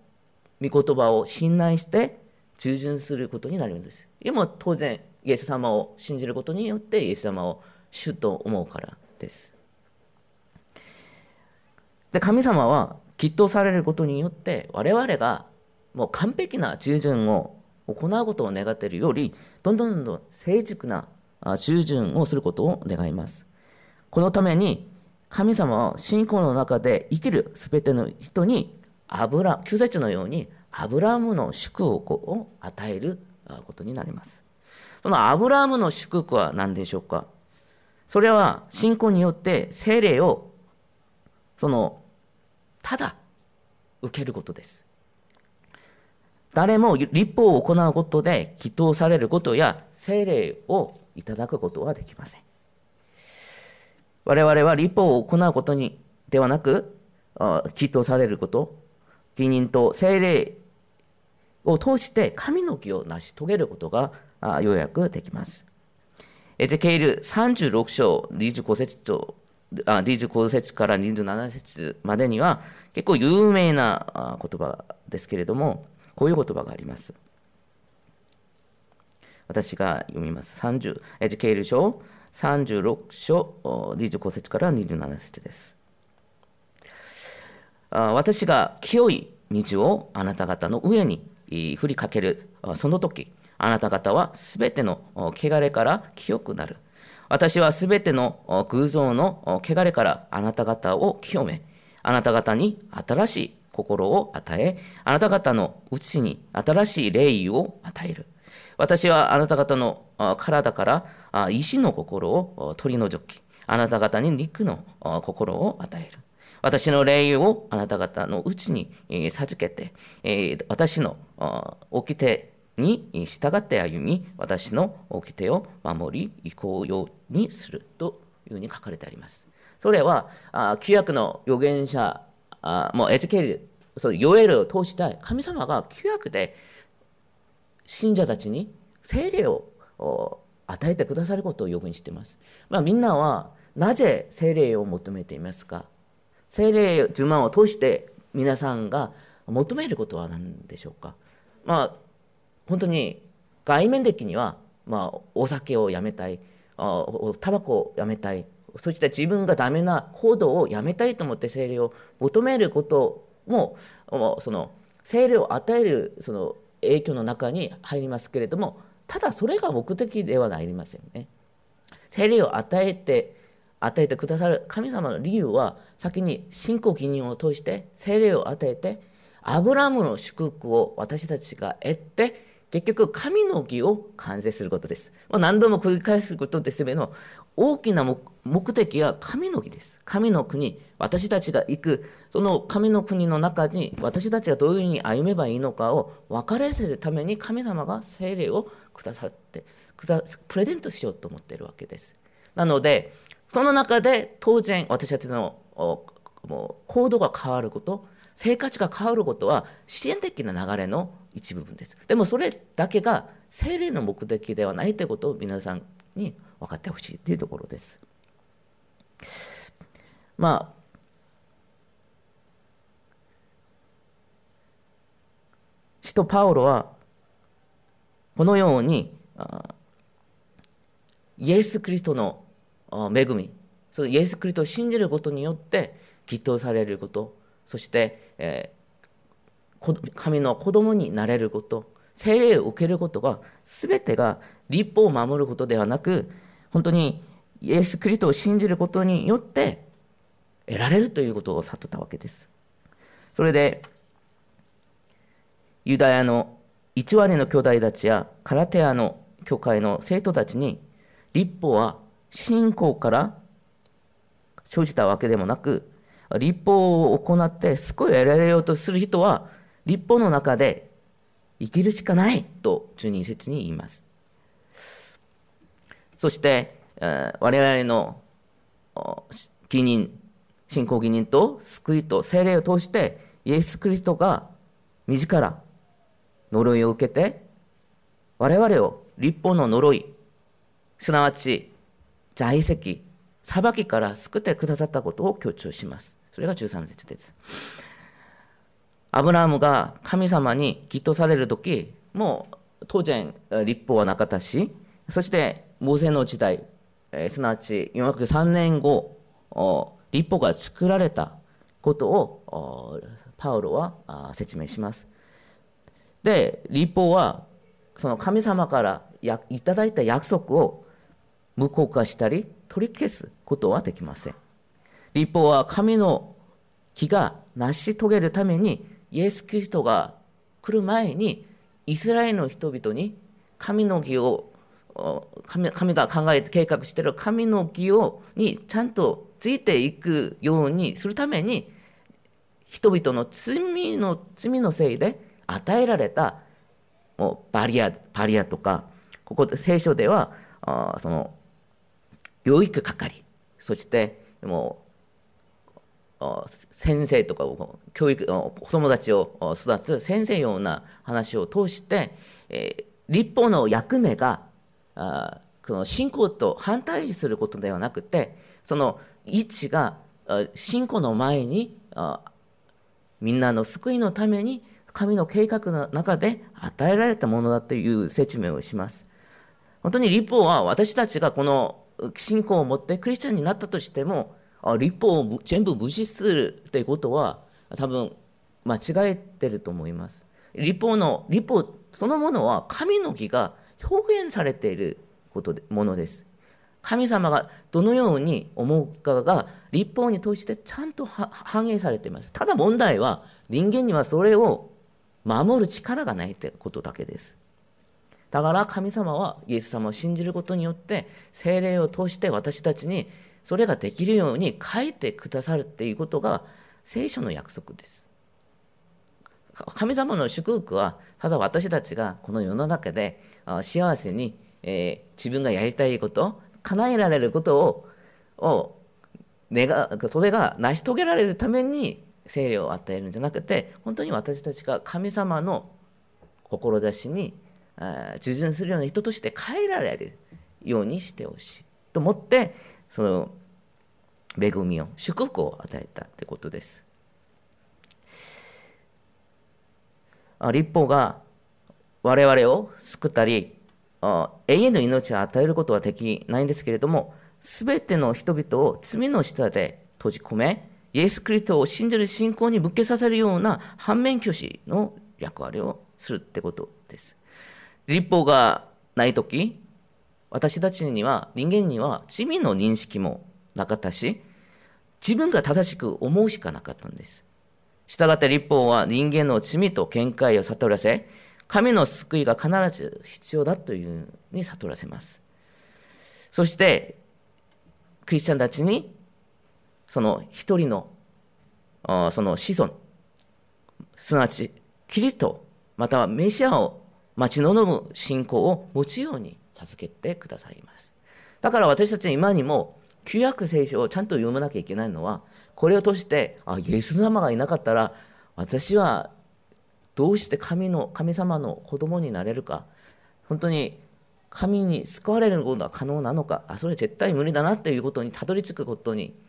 [0.62, 2.20] 御言葉を信頼して
[2.58, 4.10] 従順することになるんです。
[4.20, 9.54] でも当然、イエス様を信じることによってイエス様を主と思うからです。
[12.12, 15.46] で、神様はきっとされることによって我々が
[15.94, 17.56] もう完璧な従順を
[17.88, 19.34] 行うことを願っているより、
[19.64, 21.08] どんどんどんどん成熟な
[21.58, 23.46] 従順をすることを願います。
[24.10, 24.90] このために
[25.30, 33.20] 神様は信仰の中で生きるすべての人に油、救世主のようにアブラムの祝福を与える
[33.66, 34.44] ことになります。
[35.04, 37.26] そのアブラムの祝福は何でしょうか？
[38.10, 40.52] それは信仰によって精霊を
[41.58, 42.02] その
[42.82, 43.16] ただ
[44.02, 44.86] 受けることです。
[46.54, 52.42] 誰も立法を行うことで祈祷されることや精霊をいただくことはできません。
[54.28, 56.98] 我々は立法を行うことにではなく、
[57.40, 58.76] 祈祷されること、
[59.38, 60.58] 義人と精霊
[61.64, 64.12] を通して神の義を成し遂げることが
[64.62, 65.66] ようやくできます。
[66.58, 69.36] エゼケイル36章25節と
[69.74, 72.60] 25節から27節までには
[72.94, 77.14] 結構有名な言葉ですけれども、こういう言葉があります。
[79.48, 80.60] 私が読みます。
[80.60, 82.02] 30エゼケイル書
[82.38, 85.76] 36章25節から27節です。
[87.90, 96.78] 私が清い道をあなた方の上に振りかけるその時あなた方はすべての汚れから清くなる。
[97.28, 101.64] 私はすべての偶像の汚れからあなた方を清め、
[102.04, 108.28] あなた方に新しい心を与え、あなた方のうちに新しい霊を与える。
[108.78, 110.06] 私はあなた方の
[110.38, 114.84] 体から石の心を取り除き、あなた方に肉の
[115.24, 116.20] 心を与える。
[116.62, 118.92] 私の霊をあなた方のうちに
[119.32, 119.94] 授けて、
[120.68, 121.18] 私の
[121.92, 129.48] 掟に従って歩み、私の掟を守り、行こうようにするというふうに書かれてあります。
[129.80, 130.30] それは、
[130.80, 132.22] 旧約の預言者、
[132.94, 136.56] もうエゼケール、そうヨエルを通して神様が旧約で
[137.88, 138.72] 信者たちに
[139.02, 139.64] 聖霊を
[140.68, 142.38] 与えてくださることを予言しています。
[142.70, 145.86] まあ、みんなはなぜ聖霊を求めていますか？
[146.48, 149.12] 聖霊呪文を通して皆さんが
[149.48, 151.16] 求めることは何でしょうか？
[151.66, 151.96] まあ
[152.68, 153.24] 本当に
[153.66, 156.40] 外面的には、まあ、お酒をやめたい
[157.40, 163.78] タバコをやめたいそして自分がダメな行動をやめたいと思って聖霊を求めることも
[164.40, 164.72] その
[165.04, 171.28] 聖霊を与えるその影響の中に入りますけれどもただそれが目的ではありませんね。
[172.10, 173.36] 聖霊を与えて
[173.80, 179.00] 与えてくださる神様の理由は先に信仰義人を通して聖霊を与えて
[179.42, 185.14] アブラムの祝福を私たちが得て結局神の義を完成することです。
[185.30, 187.14] 何度も繰り返すことですけど
[187.58, 188.06] 大きな
[188.46, 190.00] 目的は神の義です。
[190.06, 199.66] 神の国、私たちが行く、その神の国の中に私たちがどういうふうに歩めばいいのかを分かれせるために神様が聖霊をくださって、
[200.48, 202.16] プレゼントしようと思っているわけです。
[202.54, 203.14] なので、
[203.52, 205.56] その中で当然私たちの
[206.86, 211.98] 行動が変わること、生活が変わることは支援的な流れの一部分です。
[212.08, 215.82] でもそれだけが精霊の目的ではないということを皆さん
[216.16, 218.02] に分かってほしいというところです。
[220.38, 220.78] まあ
[226.02, 226.88] 使徒パウロは
[228.36, 229.14] このように
[231.38, 232.44] イエス・クリストの
[233.16, 233.52] 恵み
[233.92, 237.36] そのイエス・クリストを信じることによって祈祷されること
[237.68, 238.72] そして、え
[240.16, 244.40] 神の子供になれること、聖霊を受けることが、すべてが
[244.70, 246.32] 立法を守ることではなく、
[246.72, 247.22] 本当に
[247.62, 249.86] イエス・キリストを信じることによって
[250.68, 252.50] 得られるということを悟ったわけです。
[253.34, 253.82] それで、
[255.86, 256.58] ユダヤの
[256.96, 260.82] 1割の兄弟たちやカラテアの教会の生徒たちに、
[261.34, 261.98] 立法は
[262.32, 263.38] 信仰から
[264.64, 265.90] 生じたわけでもなく、
[266.38, 269.50] 立法を行って救いを得られようとする人は、
[269.86, 270.90] 立法の中で
[271.60, 274.07] 生きるしかないと12節に言います。
[276.18, 278.22] そして、我々の
[279.70, 280.20] 義人、
[280.68, 284.50] 信仰義人と救いと精霊を通して、イエス・クリストが
[285.08, 285.62] 自ら
[286.52, 287.46] 呪いを受けて、
[288.38, 290.06] 我々を立法の呪い、
[290.98, 291.72] すなわち
[292.36, 293.04] 在籍、
[293.44, 296.18] 裁きから救ってくださったことを強調します。
[296.34, 297.34] それが13節です。
[299.12, 302.48] アブラハムが神様に祈祷される時も
[302.82, 303.34] う当然
[303.66, 304.72] 立法はなかったし
[305.08, 306.66] そしてモーセの時代、
[307.12, 309.18] えー、すなわち403年後
[310.12, 311.34] 立法が作られた
[311.82, 313.02] ことを
[313.38, 315.08] パウロは説明します
[316.24, 317.46] で立法は
[317.98, 319.02] その神様から
[319.50, 320.86] いただいた約束を
[321.56, 324.36] 無効化したり取り消すことはできません。
[325.14, 326.36] 立法は神の
[326.94, 330.16] 木が成し遂げるためにイエス・キリストが
[330.62, 331.46] 来る前に
[331.86, 333.18] イスラエルの人々に
[333.58, 334.52] 神の義を
[335.46, 341.72] 神神が考えて計画している神の義をにちゃんとついていくようにするために
[342.66, 346.40] 人々の罪の罪のせいで与えられた
[347.18, 348.86] もうバリアバリアとか
[349.24, 350.32] ここで聖書では
[350.62, 351.34] あその
[352.44, 353.24] 養育係
[353.60, 354.84] そしても
[356.20, 357.46] う先生とか
[357.94, 362.18] 教育子供たちを育つ先生ような話を通して、
[362.50, 364.47] えー、立法の役目が
[364.98, 369.98] あその信仰と反対することではなくてその位置が
[370.56, 372.22] 信仰の前にあ
[373.22, 379.06] みんなの救いのために神の計画の中で与えられたものだという説明をします。
[379.84, 381.84] 本当に立法は私たちがこの
[382.16, 384.36] 信仰を持ってクリスチャンになったとしても
[384.80, 387.40] 立法を全部無視するということは
[387.76, 388.12] 多分
[388.66, 390.26] 間違えてると思います。
[390.56, 393.54] 立法の立法そのものは神の義が
[393.84, 394.98] 表現されている
[395.32, 396.26] ことでものです。
[396.82, 402.32] 神様がどのように思うかが立法に通してちゃんと反映されています。
[402.32, 404.70] ただ問題は人間にはそれを
[405.26, 407.36] 守る力がないということだけです。
[408.32, 413.10] だから神様はイエス様を信じることによって精霊を通して私たちに
[413.44, 416.44] それができるように書いてくださるっていうことが
[416.84, 418.10] 聖書の約束です。
[419.76, 423.22] 神様の祝福はただ私たちがこの世の中で
[423.62, 427.88] 幸せに、えー、自分がやりたいこと叶えられることを
[428.38, 428.76] を
[429.52, 435.70] 願それが成し遂げられるために聖霊を与えるんじゃなくて本当に私たちが神様の
[436.44, 437.34] 志に
[438.20, 440.18] 従順するような人として変えられる
[440.64, 442.56] ようにしてほしいと思って
[442.90, 443.32] その
[444.40, 446.84] 恵みを祝福を与えたってことです。
[450.52, 451.18] 立法が
[452.08, 453.58] 我々を救ったり、
[454.02, 467.18] 永遠の命を与えることはできないんですけれども、すべての人々を罪の下で閉じ込め、イエス・クリストを信じる信仰に向けさせるような反面教師の役割をするってことです。
[467.88, 469.60] 立法がないとき、
[470.30, 474.22] 私たちには、人間には罪の認識もなかったし、
[475.06, 477.26] 自分が正しく思うしかなかったんです。
[477.86, 481.10] したがって立法は人間の罪と見解を悟らせ、
[481.48, 485.22] 神の救いが必ず必要だというふうに悟らせます。
[486.32, 486.98] そして、
[488.06, 488.94] クリスチャンたちに、
[489.88, 490.90] その一人の、
[492.12, 492.74] その子孫、
[493.96, 494.52] すなわち、
[494.88, 495.46] キリスト、
[495.78, 496.82] またはメシアを
[497.16, 500.94] 待ち望む信仰を持つように授けてくださいます。
[501.42, 505.22] だから私たち今にも、旧約聖書をちゃんと読まなきゃいけないのは、
[505.56, 507.94] これを通して、あ、イエス様がいなかったら、
[508.36, 509.12] 私は
[509.98, 512.66] どうして神の神様の子供になれるか。
[513.28, 513.80] 本当に
[514.30, 516.44] 神に救われることが可能なのか。
[516.48, 519.20] あそれ絶対無理だなっていうことにたどり着くことに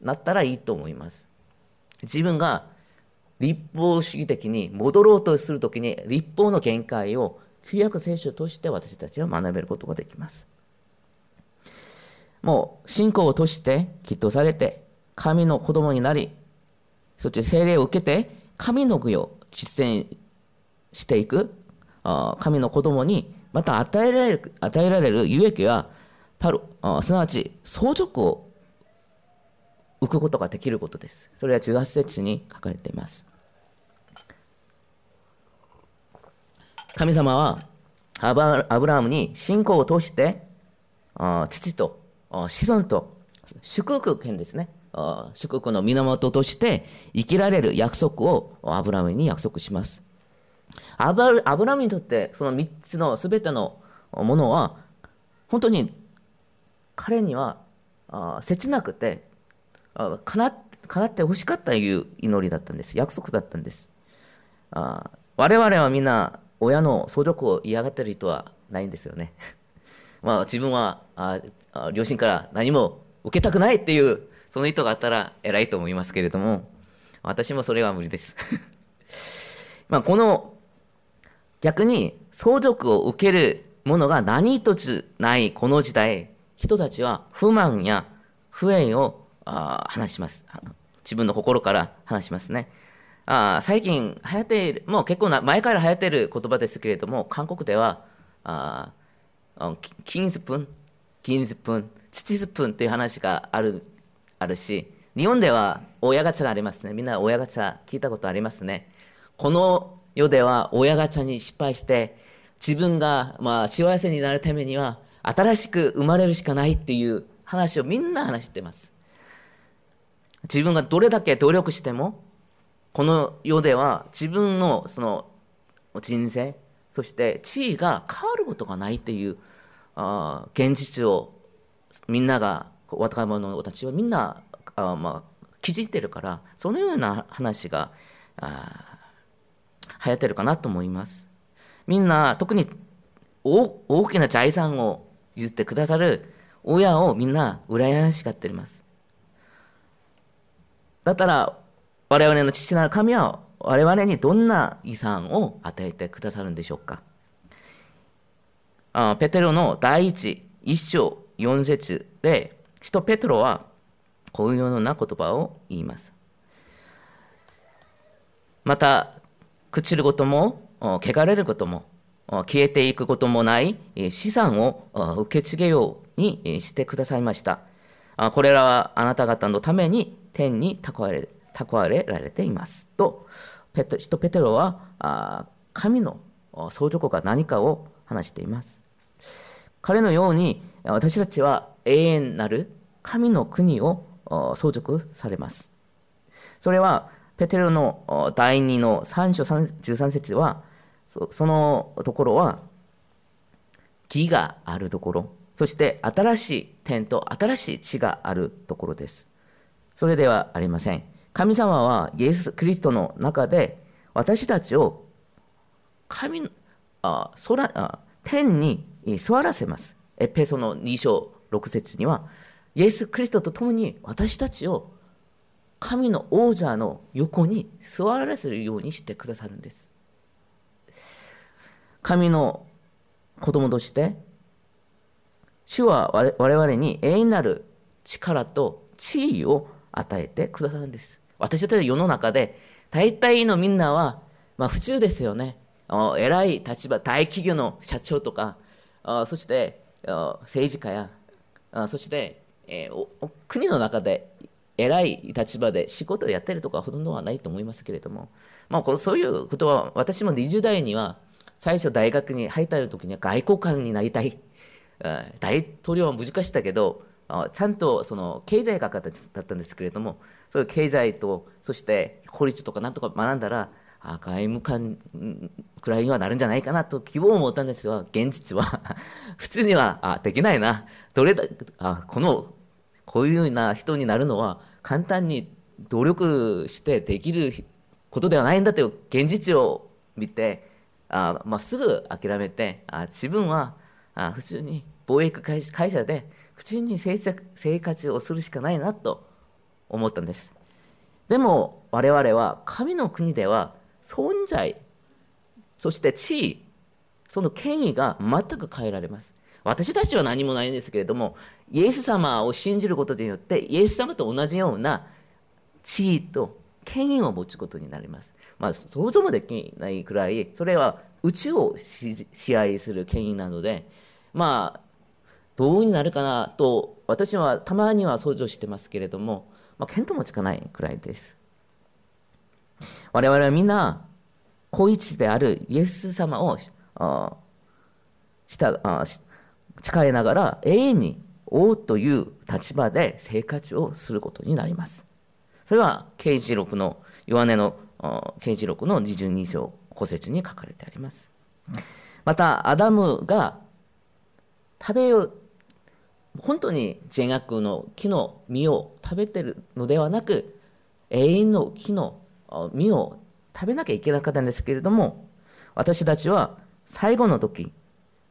[0.00, 1.28] なったらいいと思います。
[2.04, 2.66] 自分が
[3.40, 10.46] 立法主義的に戻ろうとするときに立法の限界を旧約聖書として私たちは学べることができます。
[12.42, 14.84] もう信仰を通してきっとされて
[15.16, 16.30] 神の子供になり
[17.18, 20.16] そして聖霊を受けて神の具を実践
[20.92, 21.54] していく
[22.40, 25.88] 神の子供にまた与えられる与えられる有益は
[26.38, 26.60] パル
[27.02, 28.50] すなわち相続を
[30.00, 31.30] 浮くことができることです。
[31.34, 33.24] それは18節に書かれています。
[36.96, 37.60] 神様は
[38.20, 40.42] アブラハムに信仰を通して
[41.48, 42.00] 父と
[42.30, 43.16] 子孫と
[43.62, 44.68] 祝福権ですね
[45.34, 46.84] 祝福の源として
[47.14, 50.02] 生きられる約束をアブラムに約束します。
[50.96, 53.80] アブラムにとってその3つの全ての
[54.12, 54.76] ものは
[55.48, 55.94] 本当に
[56.94, 57.58] 彼には
[58.40, 59.24] 切なくて
[60.24, 62.96] 叶ってほしかったという祈りだったんです。
[62.98, 63.88] 約束だったんです
[64.70, 65.10] あ。
[65.36, 69.32] 我々はみんな親の相続を嫌がってる人はないんですよね。
[70.22, 71.40] まあ自分はあ
[71.92, 76.68] 両親から何も受けたくないっていうその意図があったら偉いと思いますけれども、
[77.22, 78.36] 私もそれは無理です
[79.88, 80.52] まあこの
[81.62, 88.04] 逆に相続を受けるものが何一つないこの時代、人たちは不満や
[88.50, 90.44] 不縁をあ話します。
[91.02, 92.70] 自分の心から話しますね。
[93.24, 98.04] あ最近流行っている、もう結構な前から流行っている言葉ですけれども、韓国では、
[98.44, 98.92] あ
[100.04, 100.68] 金スプーン、
[101.22, 103.82] 銀スプーン、父スプーンという話がある、
[104.42, 106.94] あるし、日本では親ガチャがありますね。
[106.94, 108.90] みんな親ガチャ聞いたことありますね。
[109.36, 112.16] この世では親ガチャに失敗して、
[112.64, 118.92] 自分がまあ幸せになるためには新しく生まれるしかないっていう話をみんな話してます。
[120.44, 122.20] 自分がどれだけ努力しても、
[122.92, 125.26] この世では自分のその
[126.00, 126.56] 人生、
[126.90, 129.36] そして地位が変わることがないっていう
[129.94, 131.32] あ現実を
[132.08, 132.66] みんなが
[132.98, 134.42] 若者たちはみんな
[134.76, 137.90] あ、まあ、気づいてるからそのような話が
[138.36, 138.98] あ
[140.04, 141.28] 流行ってるかなと思います。
[141.86, 142.68] みんな特に
[143.44, 146.32] 大きな財産を譲ってくださる
[146.64, 148.84] 親をみんな羨ましがっています。
[151.04, 151.58] だったら
[152.08, 157.00] 我々の父なる神は我々にどんな遺産を与えてくださるんでしょうか
[158.92, 163.66] あペテロの第一一章四節で使徒ペテロは
[164.32, 166.12] こういうような言葉を言います。
[168.64, 169.14] また、
[169.70, 171.84] 朽ちることも、汚れることも、
[172.28, 173.78] 消えていくこともない
[174.10, 177.60] 資産を受け継げようにしてくださいました。
[178.34, 182.88] これらはあなた方のために天に蓄え蓄えられています。
[182.96, 183.26] と、
[183.74, 186.18] ペト使徒ペテロは神の
[186.70, 188.82] 相続が何かを話しています。
[189.80, 192.72] 彼のように私たちは永遠なる
[193.02, 194.06] 神の国を
[194.56, 195.70] 相続されます。
[196.60, 200.62] それはペテロの第2の3章13節は
[201.06, 202.60] そのところは
[204.08, 209.28] 義があるところそして新しい点と新しい地があるところです。
[209.94, 211.04] それではありません。
[211.32, 213.82] 神様はイエス・キリストの中で
[214.14, 215.04] 私たちを
[216.08, 216.50] 神
[217.02, 218.86] あ空あ天に
[219.18, 219.96] 座らせます。
[220.22, 222.28] エペソの2章6節には、
[222.74, 224.92] イエス・キリストと共に私たちを
[225.80, 229.90] 神の王者の横に座らせるようにしてくださるんです。
[232.02, 232.66] 神の
[233.40, 234.16] 子供として、
[235.66, 237.64] 主は我々に永遠なる
[238.04, 241.20] 力と地位を与えてくださるんです。
[241.38, 242.58] 私たちは世の中で
[242.90, 244.22] 大体のみんなは、
[244.56, 245.58] まあ普通ですよね。
[246.16, 248.56] 偉い立場、大企業の社長とか、
[249.26, 251.10] そして政治家や、
[251.88, 252.42] そして、
[253.48, 254.32] 国の中で
[254.76, 258.28] 偉い立場で仕事をやってるとかほとんどはないと思いますけれども、
[258.68, 261.18] まあ、そういうことは私も20代には
[261.58, 264.38] 最初大学に入った時には外交官になりたい。
[265.40, 267.02] 大統領は難しかったけど、
[267.52, 269.10] ちゃんとその経済学だ
[269.42, 273.68] ったんですけれども、そういう経済と、そして法律とかなんとか学んだら、
[274.02, 274.98] 外務官
[275.80, 278.62] くらいにはなるんじゃないかなと希望を持ったんですが、現実は
[279.38, 280.86] 普通にはあできないな。
[281.14, 281.44] どれだ
[281.78, 282.52] あこの
[283.04, 285.54] こういうような人になるのは簡単に
[285.88, 287.52] 努力してできる
[288.10, 290.68] ことではないんだという現実を見て、
[291.08, 293.74] あまあ、すぐ諦めて、あ自分は
[294.14, 299.26] あ普通に貿易会社で普通に生活をするしかないなと
[299.88, 300.52] 思ったんです。
[301.28, 304.76] でも我々は神の国では存在、
[305.78, 306.64] そして地位、
[307.28, 309.34] その権威が全く変えられます。
[309.64, 311.36] 私たちは何もないんですけれども、
[311.70, 315.06] イエス様を信じることによって、イエス様と同じような
[315.82, 318.34] 地位と権威を持つことになります。
[318.58, 323.88] まあ、想像もできないくらい、それは宇宙を支配する権威なので、
[324.32, 324.80] まあ、
[325.56, 329.48] どうになるかなと、私はたまには想像してますけれども、
[329.78, 331.36] まあ、見当もつかないくらいです。
[333.12, 334.06] 我々はみんな、
[334.70, 336.56] 高一であるイエス様を、
[336.94, 337.36] あ
[338.46, 339.04] したあ
[339.82, 345.06] 誓いながら永遠に王という立場で生活をすることになります。
[345.64, 347.76] それは刑事録の、弱音の
[348.40, 351.30] 刑事録の22章古説に書かれてあります。
[352.24, 353.58] また、アダムが
[354.80, 355.32] 食べよう、
[356.40, 360.58] 本当に善悪の木の実を食べてるのではなく、
[361.10, 362.21] 永遠の木の
[362.72, 363.18] 実を
[363.54, 365.28] 食べなきゃいけなかったんですけれども、
[365.74, 367.72] 私たちは最後の時、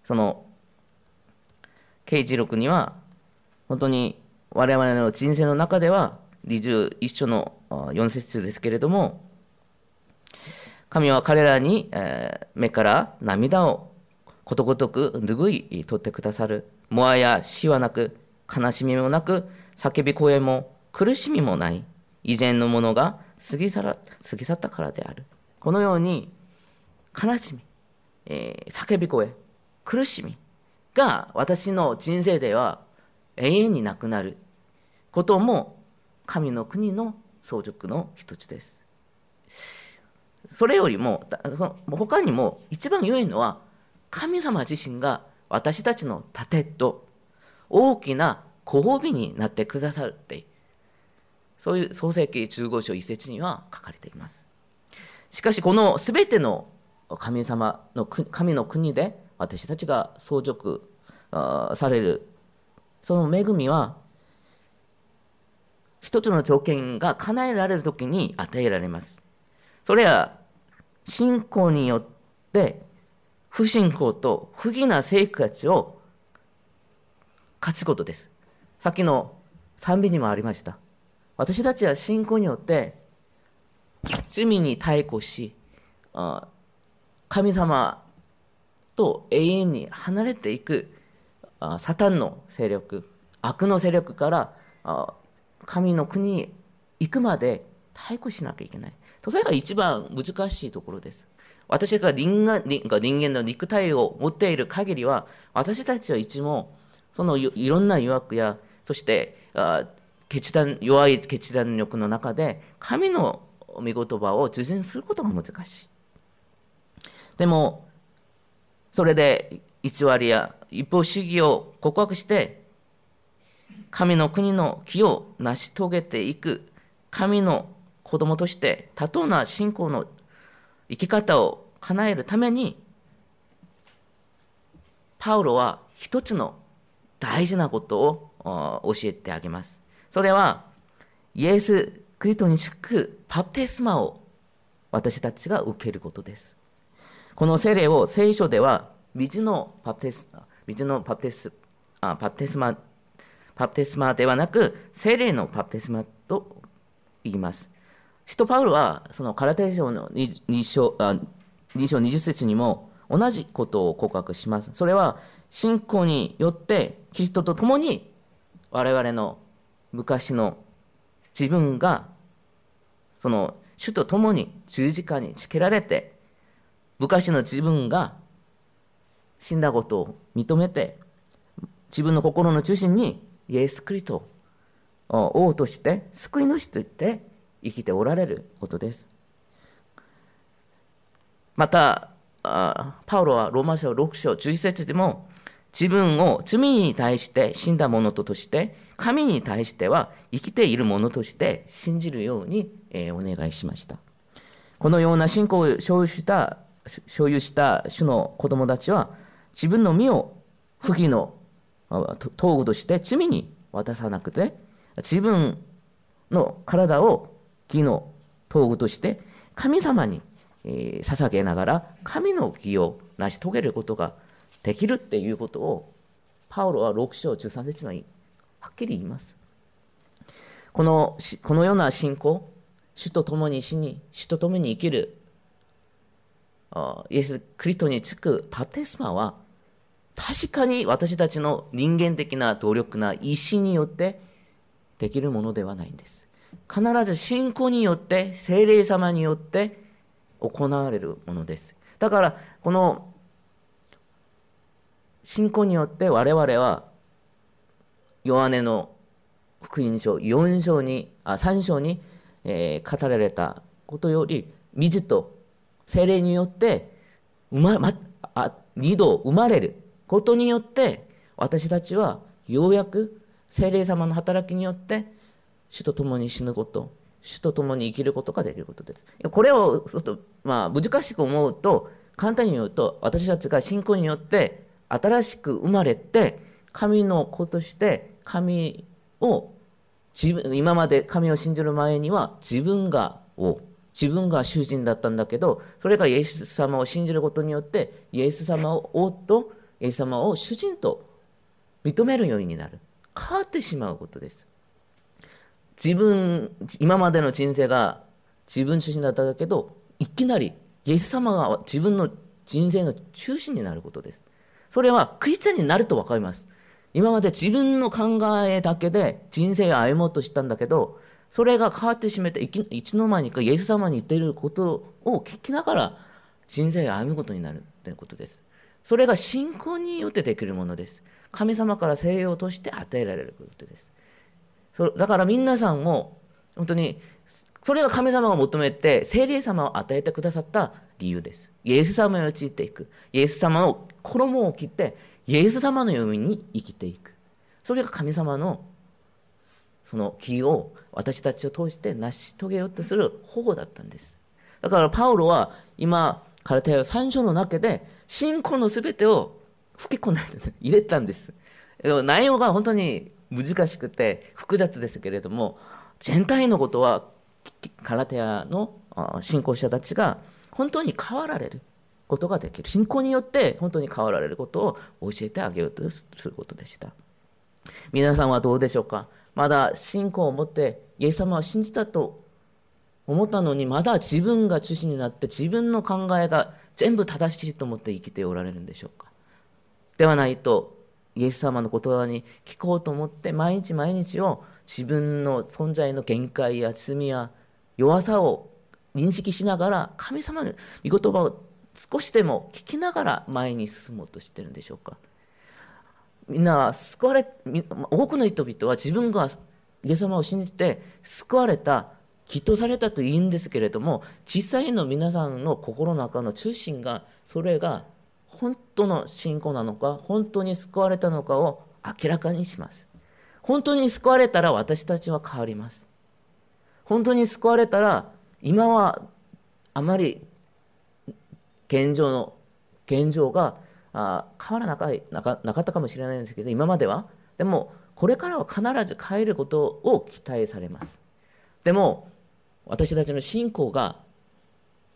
[0.03, 0.45] その、
[2.05, 2.93] 刑事録には、
[3.67, 9.23] 本当に我々の人生の中では、21章の4節ですけれども、
[10.89, 13.91] 神は彼らに、え目から涙を
[14.43, 16.67] ことごとく拭い取ってくださる。
[16.89, 18.17] もはや死はなく、
[18.53, 19.47] 悲しみもなく、
[19.77, 21.85] 叫び声も苦しみもない。
[22.23, 23.19] 以前のものが
[23.49, 23.97] 過ぎ去ら
[24.29, 25.25] 過ぎ去ったからである。
[25.59, 26.31] このように
[27.21, 27.61] 悲しみ、
[28.25, 29.33] えー、叫び声、
[29.83, 30.37] 苦しみ、
[30.93, 32.81] が私の人生では
[33.37, 34.37] 永遠になくなる
[35.11, 35.77] ことも
[36.25, 38.81] 神の国の相続の一つです。
[40.51, 41.29] それよりも、
[41.89, 43.59] 他にも一番良いのは、
[44.09, 47.07] 神様自身が私たちの盾と
[47.69, 50.47] 大きなご褒美になってくださっている
[51.61, 54.47] そういう創世記15章一節には書かれています。
[55.29, 56.67] しかしこの全ての
[57.19, 60.89] 神様の神の国で私たちが相続
[61.31, 62.27] される
[63.03, 63.95] その恵みは
[66.01, 69.19] 一つの条件が叶えられる時に与えられます。
[69.83, 70.39] それは
[71.03, 72.03] 信仰によっ
[72.51, 72.81] て
[73.49, 75.99] 不信仰と不義な生活を
[77.61, 78.31] 勝つことです。
[78.79, 79.35] さっきの
[79.77, 80.79] 賛美にもありました。
[81.41, 82.93] 私たちは信仰によって
[84.27, 85.55] 罪に対抗し、
[87.29, 88.03] 神様
[88.95, 90.93] と永遠に離れていく
[91.79, 93.09] サタンの勢力、
[93.41, 95.15] 悪の勢力から
[95.65, 96.53] 神の国に
[96.99, 97.65] 行くまで
[97.95, 98.93] 対抗しなきゃいけない。
[99.23, 101.27] それが一番難しいところです。
[101.67, 105.25] 私が人間人間の肉体を持っている限りは、
[105.55, 106.77] 私たちはいつも
[107.13, 109.85] そのいろんな誘惑や、そしてあ
[110.31, 115.89] 決断弱い決断力の中で、神の御言葉を受信することが難しい。
[117.35, 117.89] でも、
[118.93, 122.61] それで偽りや一方主義を告白して、
[123.89, 126.65] 神の国の木を成し遂げていく
[127.09, 127.67] 神の
[128.03, 130.05] 子供として多当な信仰の
[130.89, 132.81] 生き方を叶えるために
[135.19, 136.55] パウロは一つの
[137.19, 139.80] 大事なことを教えてあげます。
[140.11, 140.65] それは
[141.33, 144.19] イエス・クリストにつくパプテスマを
[144.91, 146.57] 私たちが受けることです。
[147.33, 150.29] この聖霊を聖書では水のパプテス
[150.67, 151.51] 水のパテス
[152.01, 152.77] あパテスマ
[153.55, 156.61] パテスマではなく聖霊のパプテスマと
[157.23, 157.69] 言います。
[158.25, 161.15] 使徒パウロはそのカラテ書の2章あ
[161.75, 164.71] 2章20節にも同じことを告白します。
[164.73, 165.17] それは
[165.49, 168.11] 信仰によってキリストと共に
[168.71, 169.37] 我々の
[169.91, 170.57] 昔の
[171.37, 172.07] 自分が
[173.21, 176.13] その主と共に十字架につけられて
[176.99, 178.13] 昔の自分が
[179.39, 180.99] 死んだことを認めて
[181.89, 184.27] 自分の心の中心にイエス・クリスト
[185.09, 187.21] を王として救い主といって
[187.63, 189.07] 生きておられることです。
[191.55, 192.09] また、
[192.43, 195.27] パウロはローマ書6章11節でも
[195.73, 203.97] 自分を罪に対して死んだ者として神に対しては生きている者として信じるようにえお願いしました。
[204.77, 206.59] このような信仰を所有した
[207.07, 209.09] 所有した主の子供たちは
[209.53, 210.37] 自分の身を
[210.79, 211.33] 不義の
[211.89, 214.53] 道具として罪に渡さなくて
[214.97, 215.57] 自分
[216.29, 217.33] の体を
[217.69, 218.11] 義の
[218.49, 219.19] 道具として
[219.55, 220.21] 神様に、
[220.63, 224.13] え捧げながら神の義を成し遂げることが
[224.61, 225.91] できるっていうことを
[226.49, 228.05] パウロは6章13節に
[228.61, 229.35] はっきり言います。
[230.71, 232.49] このこのような信仰、
[232.95, 235.17] 主と共に死に、主と共に生きる
[237.09, 239.35] イエス・クリストにつくパテスマは
[240.15, 244.21] 確かに私たちの人間的な努力な意志によって
[244.99, 246.29] できるものではないんです。
[246.71, 249.83] 必ず信仰によって、精霊様によって
[250.39, 251.75] 行われるものです。
[251.97, 253.13] だから、この
[255.23, 256.85] 信仰によって我々は、
[258.23, 258.91] ヨハネの
[259.61, 262.01] 福音書4章に、あ3章に、
[262.43, 265.37] えー、語られたことより、水と
[265.85, 266.97] 精霊によって、
[267.51, 267.93] 生ま、ま、
[268.35, 269.75] あ二度生まれる
[270.07, 275.05] ことによって、私たちはようやく精霊様の働きによって、
[275.69, 279.05] 主と共に死ぬこと、主と共に生きることができることです。
[279.29, 286.39] これをちょっと、まあ、難しく思うと、簡単に言うと、私たちが信仰によって新しく生まれて、
[286.71, 288.85] 神の子として神
[289.19, 289.51] を
[290.13, 293.61] 自分今まで神を信じる前には自分がを
[293.93, 301.09] 自分が主人だったんだけどそれがイエス様を信じることによってイエス様を王とイエス様を主人と
[301.83, 302.79] 認めるようになる
[303.17, 304.47] 変わってしまうことです
[305.83, 308.03] 自分、今までの人生が
[308.47, 310.53] 自分中心だったんだけど、いきなり
[310.85, 312.09] イエス様が自分の
[312.45, 314.23] 人生の中心になることです。
[314.69, 316.47] それはクリスチャンになると分かります。
[316.93, 325.97] 今まで自分の考えだけで人生を歩もうとしたんだけど、それが変わってしまって、いつの間にかイエス様に言っていることを聞きながら
[326.47, 328.43] 人生を歩むことになるということです。
[328.83, 331.03] それが信仰によってできるものです。
[331.31, 333.93] 神様から聖霊を通して与えられることです。
[334.97, 336.17] だから皆さんも
[336.55, 336.99] 本当に
[337.63, 341.51] それが神様が求めて聖霊様を与えてくださった理由です。
[341.63, 342.89] イエス様を用いていく。
[343.13, 344.97] イエス様の衣を着て
[345.27, 347.13] イエス様のように生きていく。
[347.63, 348.65] それが神様の
[349.85, 354.17] その義を私たちを通して成し遂げようとする方法だったんです。
[354.61, 359.37] だからパウロは今、カルタヤ3章の中で信仰のすべてを
[359.77, 360.21] 吹き込んで
[360.61, 361.33] 入れたんです。
[361.83, 365.59] 内容が本当に難しくて複雑ですけれども、
[365.99, 367.05] 全体のことは
[367.83, 368.75] カラテアの
[369.21, 370.19] 信仰者たちが
[370.51, 371.61] 本当に変わられる
[372.11, 372.67] ことができる。
[372.67, 376.89] 信仰によって本当に変わられることを教えてあげようとすることでした。
[377.93, 379.07] 皆さんはどうでしょうか？
[379.33, 382.21] まだ信仰を持ってイエス様を信じたと
[383.07, 389.07] 思ったのにまだ自分が中心になって自分の考えが全部正しいと思って生きておられるんでしょうか？
[389.97, 390.77] ではないと
[391.15, 397.31] イエス様の言葉に聞こうと思って毎日毎日を自分の存在の限界や罪や
[397.77, 398.49] 弱さを
[398.95, 400.51] 認識しながら神様の
[400.83, 401.41] 御言葉を
[401.73, 404.97] 少しでも聞きながら前に進もうとしてるんでしょうか？
[406.27, 407.25] みんな救われ
[407.89, 409.27] 多くの人々は自分が
[409.83, 411.87] イエス様を信じて救われた
[412.25, 417.85] きっとされたと言うんですけれども実際の皆さんの心の中の中心がそれが
[418.27, 422.87] 本当の信仰なのか本当に救われたのかを明らかにします。
[423.41, 425.87] 本当に救われたら私たちは変わります。
[426.85, 428.11] 本当に救われたら
[428.41, 429.01] 今は
[429.73, 430.21] あまり
[431.71, 432.33] 現状の
[432.85, 433.55] 現状が
[433.93, 437.07] あ変わらなかなかなかったかもしれないんですけど今までは。
[437.37, 440.99] でもこれからは必ず変えることを期待されます。
[441.63, 442.09] でも
[442.65, 443.99] 私たちの信仰が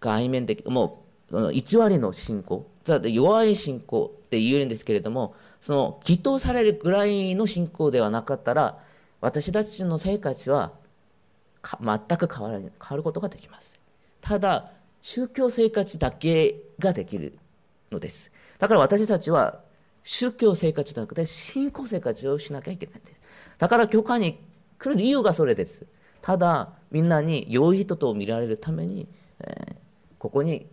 [0.01, 2.67] 外面的もう1割の信仰
[3.03, 8.78] 弱い信仰って言えるんですけれどもその祈祷されるぐらいの信仰ではなかったら
[9.21, 10.73] 私たちの生活は
[11.82, 13.80] 全く変わら変わることができます。
[14.21, 14.71] ただ
[15.06, 17.38] 宗教生活だけができる
[17.91, 19.60] のですだから私たちは
[20.03, 23.20] 宗教生活じゃなくて信仰生活をしなきゃいけないんです。
[23.58, 24.39] だから教会に
[24.78, 25.88] 来る理由がそれです。
[26.22, 29.08] ただみんなに良い人と見られるために、
[29.39, 29.76] えー、
[30.20, 30.68] ここに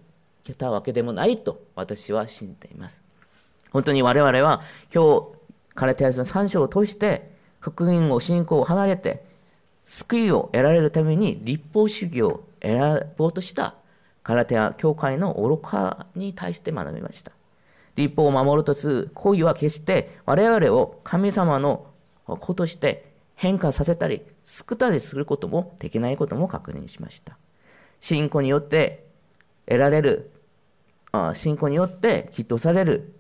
[0.45, 3.01] 来たわけでもないと私は信じています。
[3.70, 4.62] 本当に我々は
[4.95, 9.24] 今日カレテヤスの3章を通して福音を信仰を離れて
[9.85, 13.76] 救いを得られるために立法主義を選ぼうとした
[14.22, 17.32] カラテア教会の愚かに対して学びました。
[17.96, 21.86] 立法を守るとする行為は決して我々を神様の
[22.26, 27.36] 子として変化させたり救ったりすることもできないことも確認しました。
[28.00, 29.04] 信仰によって
[29.66, 30.30] 得られる、
[31.34, 33.14] 信仰によってきっとされる、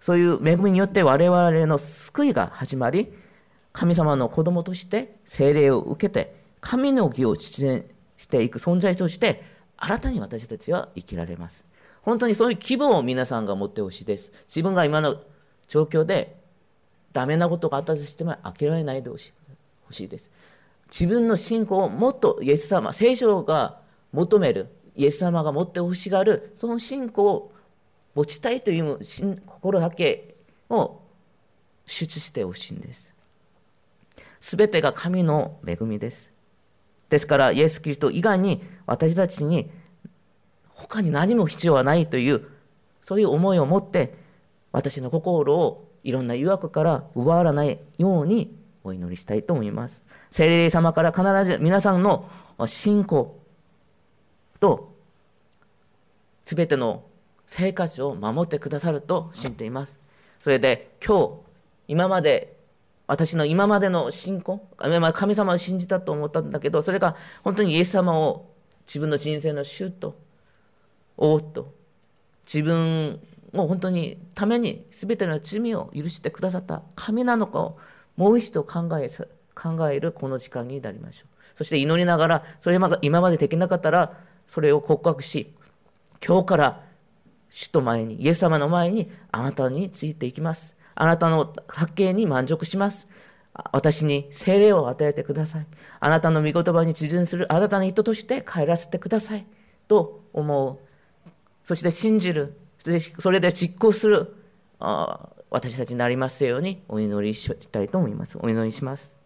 [0.00, 3.12] そういう恵みによって我々の救いが始まり、
[3.72, 7.86] 神様の子供として精霊を受けて、神の義を実現
[8.30, 9.42] していく存在として、
[9.76, 11.66] 新たに私たちは生きられます。
[12.02, 14.32] 本当にそういう希望を皆さんが持ってほしいです。
[14.46, 15.20] 自分が今の
[15.68, 16.36] 状況で
[17.12, 19.32] ダメなことがあったとしても諦めないでほし
[19.98, 20.30] いです。
[20.86, 23.80] 自分の信仰をもっとイエス様、聖書が
[24.12, 27.52] 求める、イエス様が持ってほしがる、その信仰を
[28.14, 28.98] 持ちたいという
[29.46, 30.36] 心だけ
[30.68, 31.00] を
[31.86, 33.14] 出してほしいんです。
[34.40, 36.29] すべてが神の恵みです。
[37.10, 39.70] ですから、イエス・キリスト以外に私たちに
[40.68, 42.48] 他に何も必要はないという、
[43.02, 44.14] そういう思いを持って、
[44.72, 50.02] 私の心をいろんな誘惑から奪われないようにお祈りしたいと思います。
[50.30, 52.30] 聖霊様から必ず皆さんの
[52.66, 53.38] 信仰
[54.60, 54.94] と
[56.44, 57.02] 全ての
[57.46, 59.98] 生活を守ってくださると信じています。
[60.40, 61.30] それで今日、
[61.88, 62.59] 今まで、
[63.10, 68.54] 私の今までの信仰、神様を信じたと思ったんだけど、それが本当にイエス様を
[68.86, 70.16] 自分の人生の主と
[71.16, 71.74] おっと
[72.46, 73.18] 自分
[73.52, 77.78] を本当にために全ての罪を許してくださった神なのかを
[78.16, 79.10] もう一度考え
[79.56, 81.28] 考えるこの時間になりましょう。
[81.56, 85.52] そして祈りながらそれが今までできなかったらそれを告白し
[86.24, 86.84] 今日から
[87.48, 90.76] 主と前にイエス様の前にあなたについていきます。
[90.94, 93.08] あなたの発見に満足します
[93.72, 95.66] 私に精霊を与えてください。
[95.98, 99.46] あなたの御言葉に従順するあなたの人として帰らせてください。
[99.88, 100.78] と思う
[101.64, 102.56] そして信じる、
[103.18, 104.34] それで実行する
[105.50, 108.38] 私たちになりますようにお祈りしたいと思います。
[108.40, 109.19] お祈りします。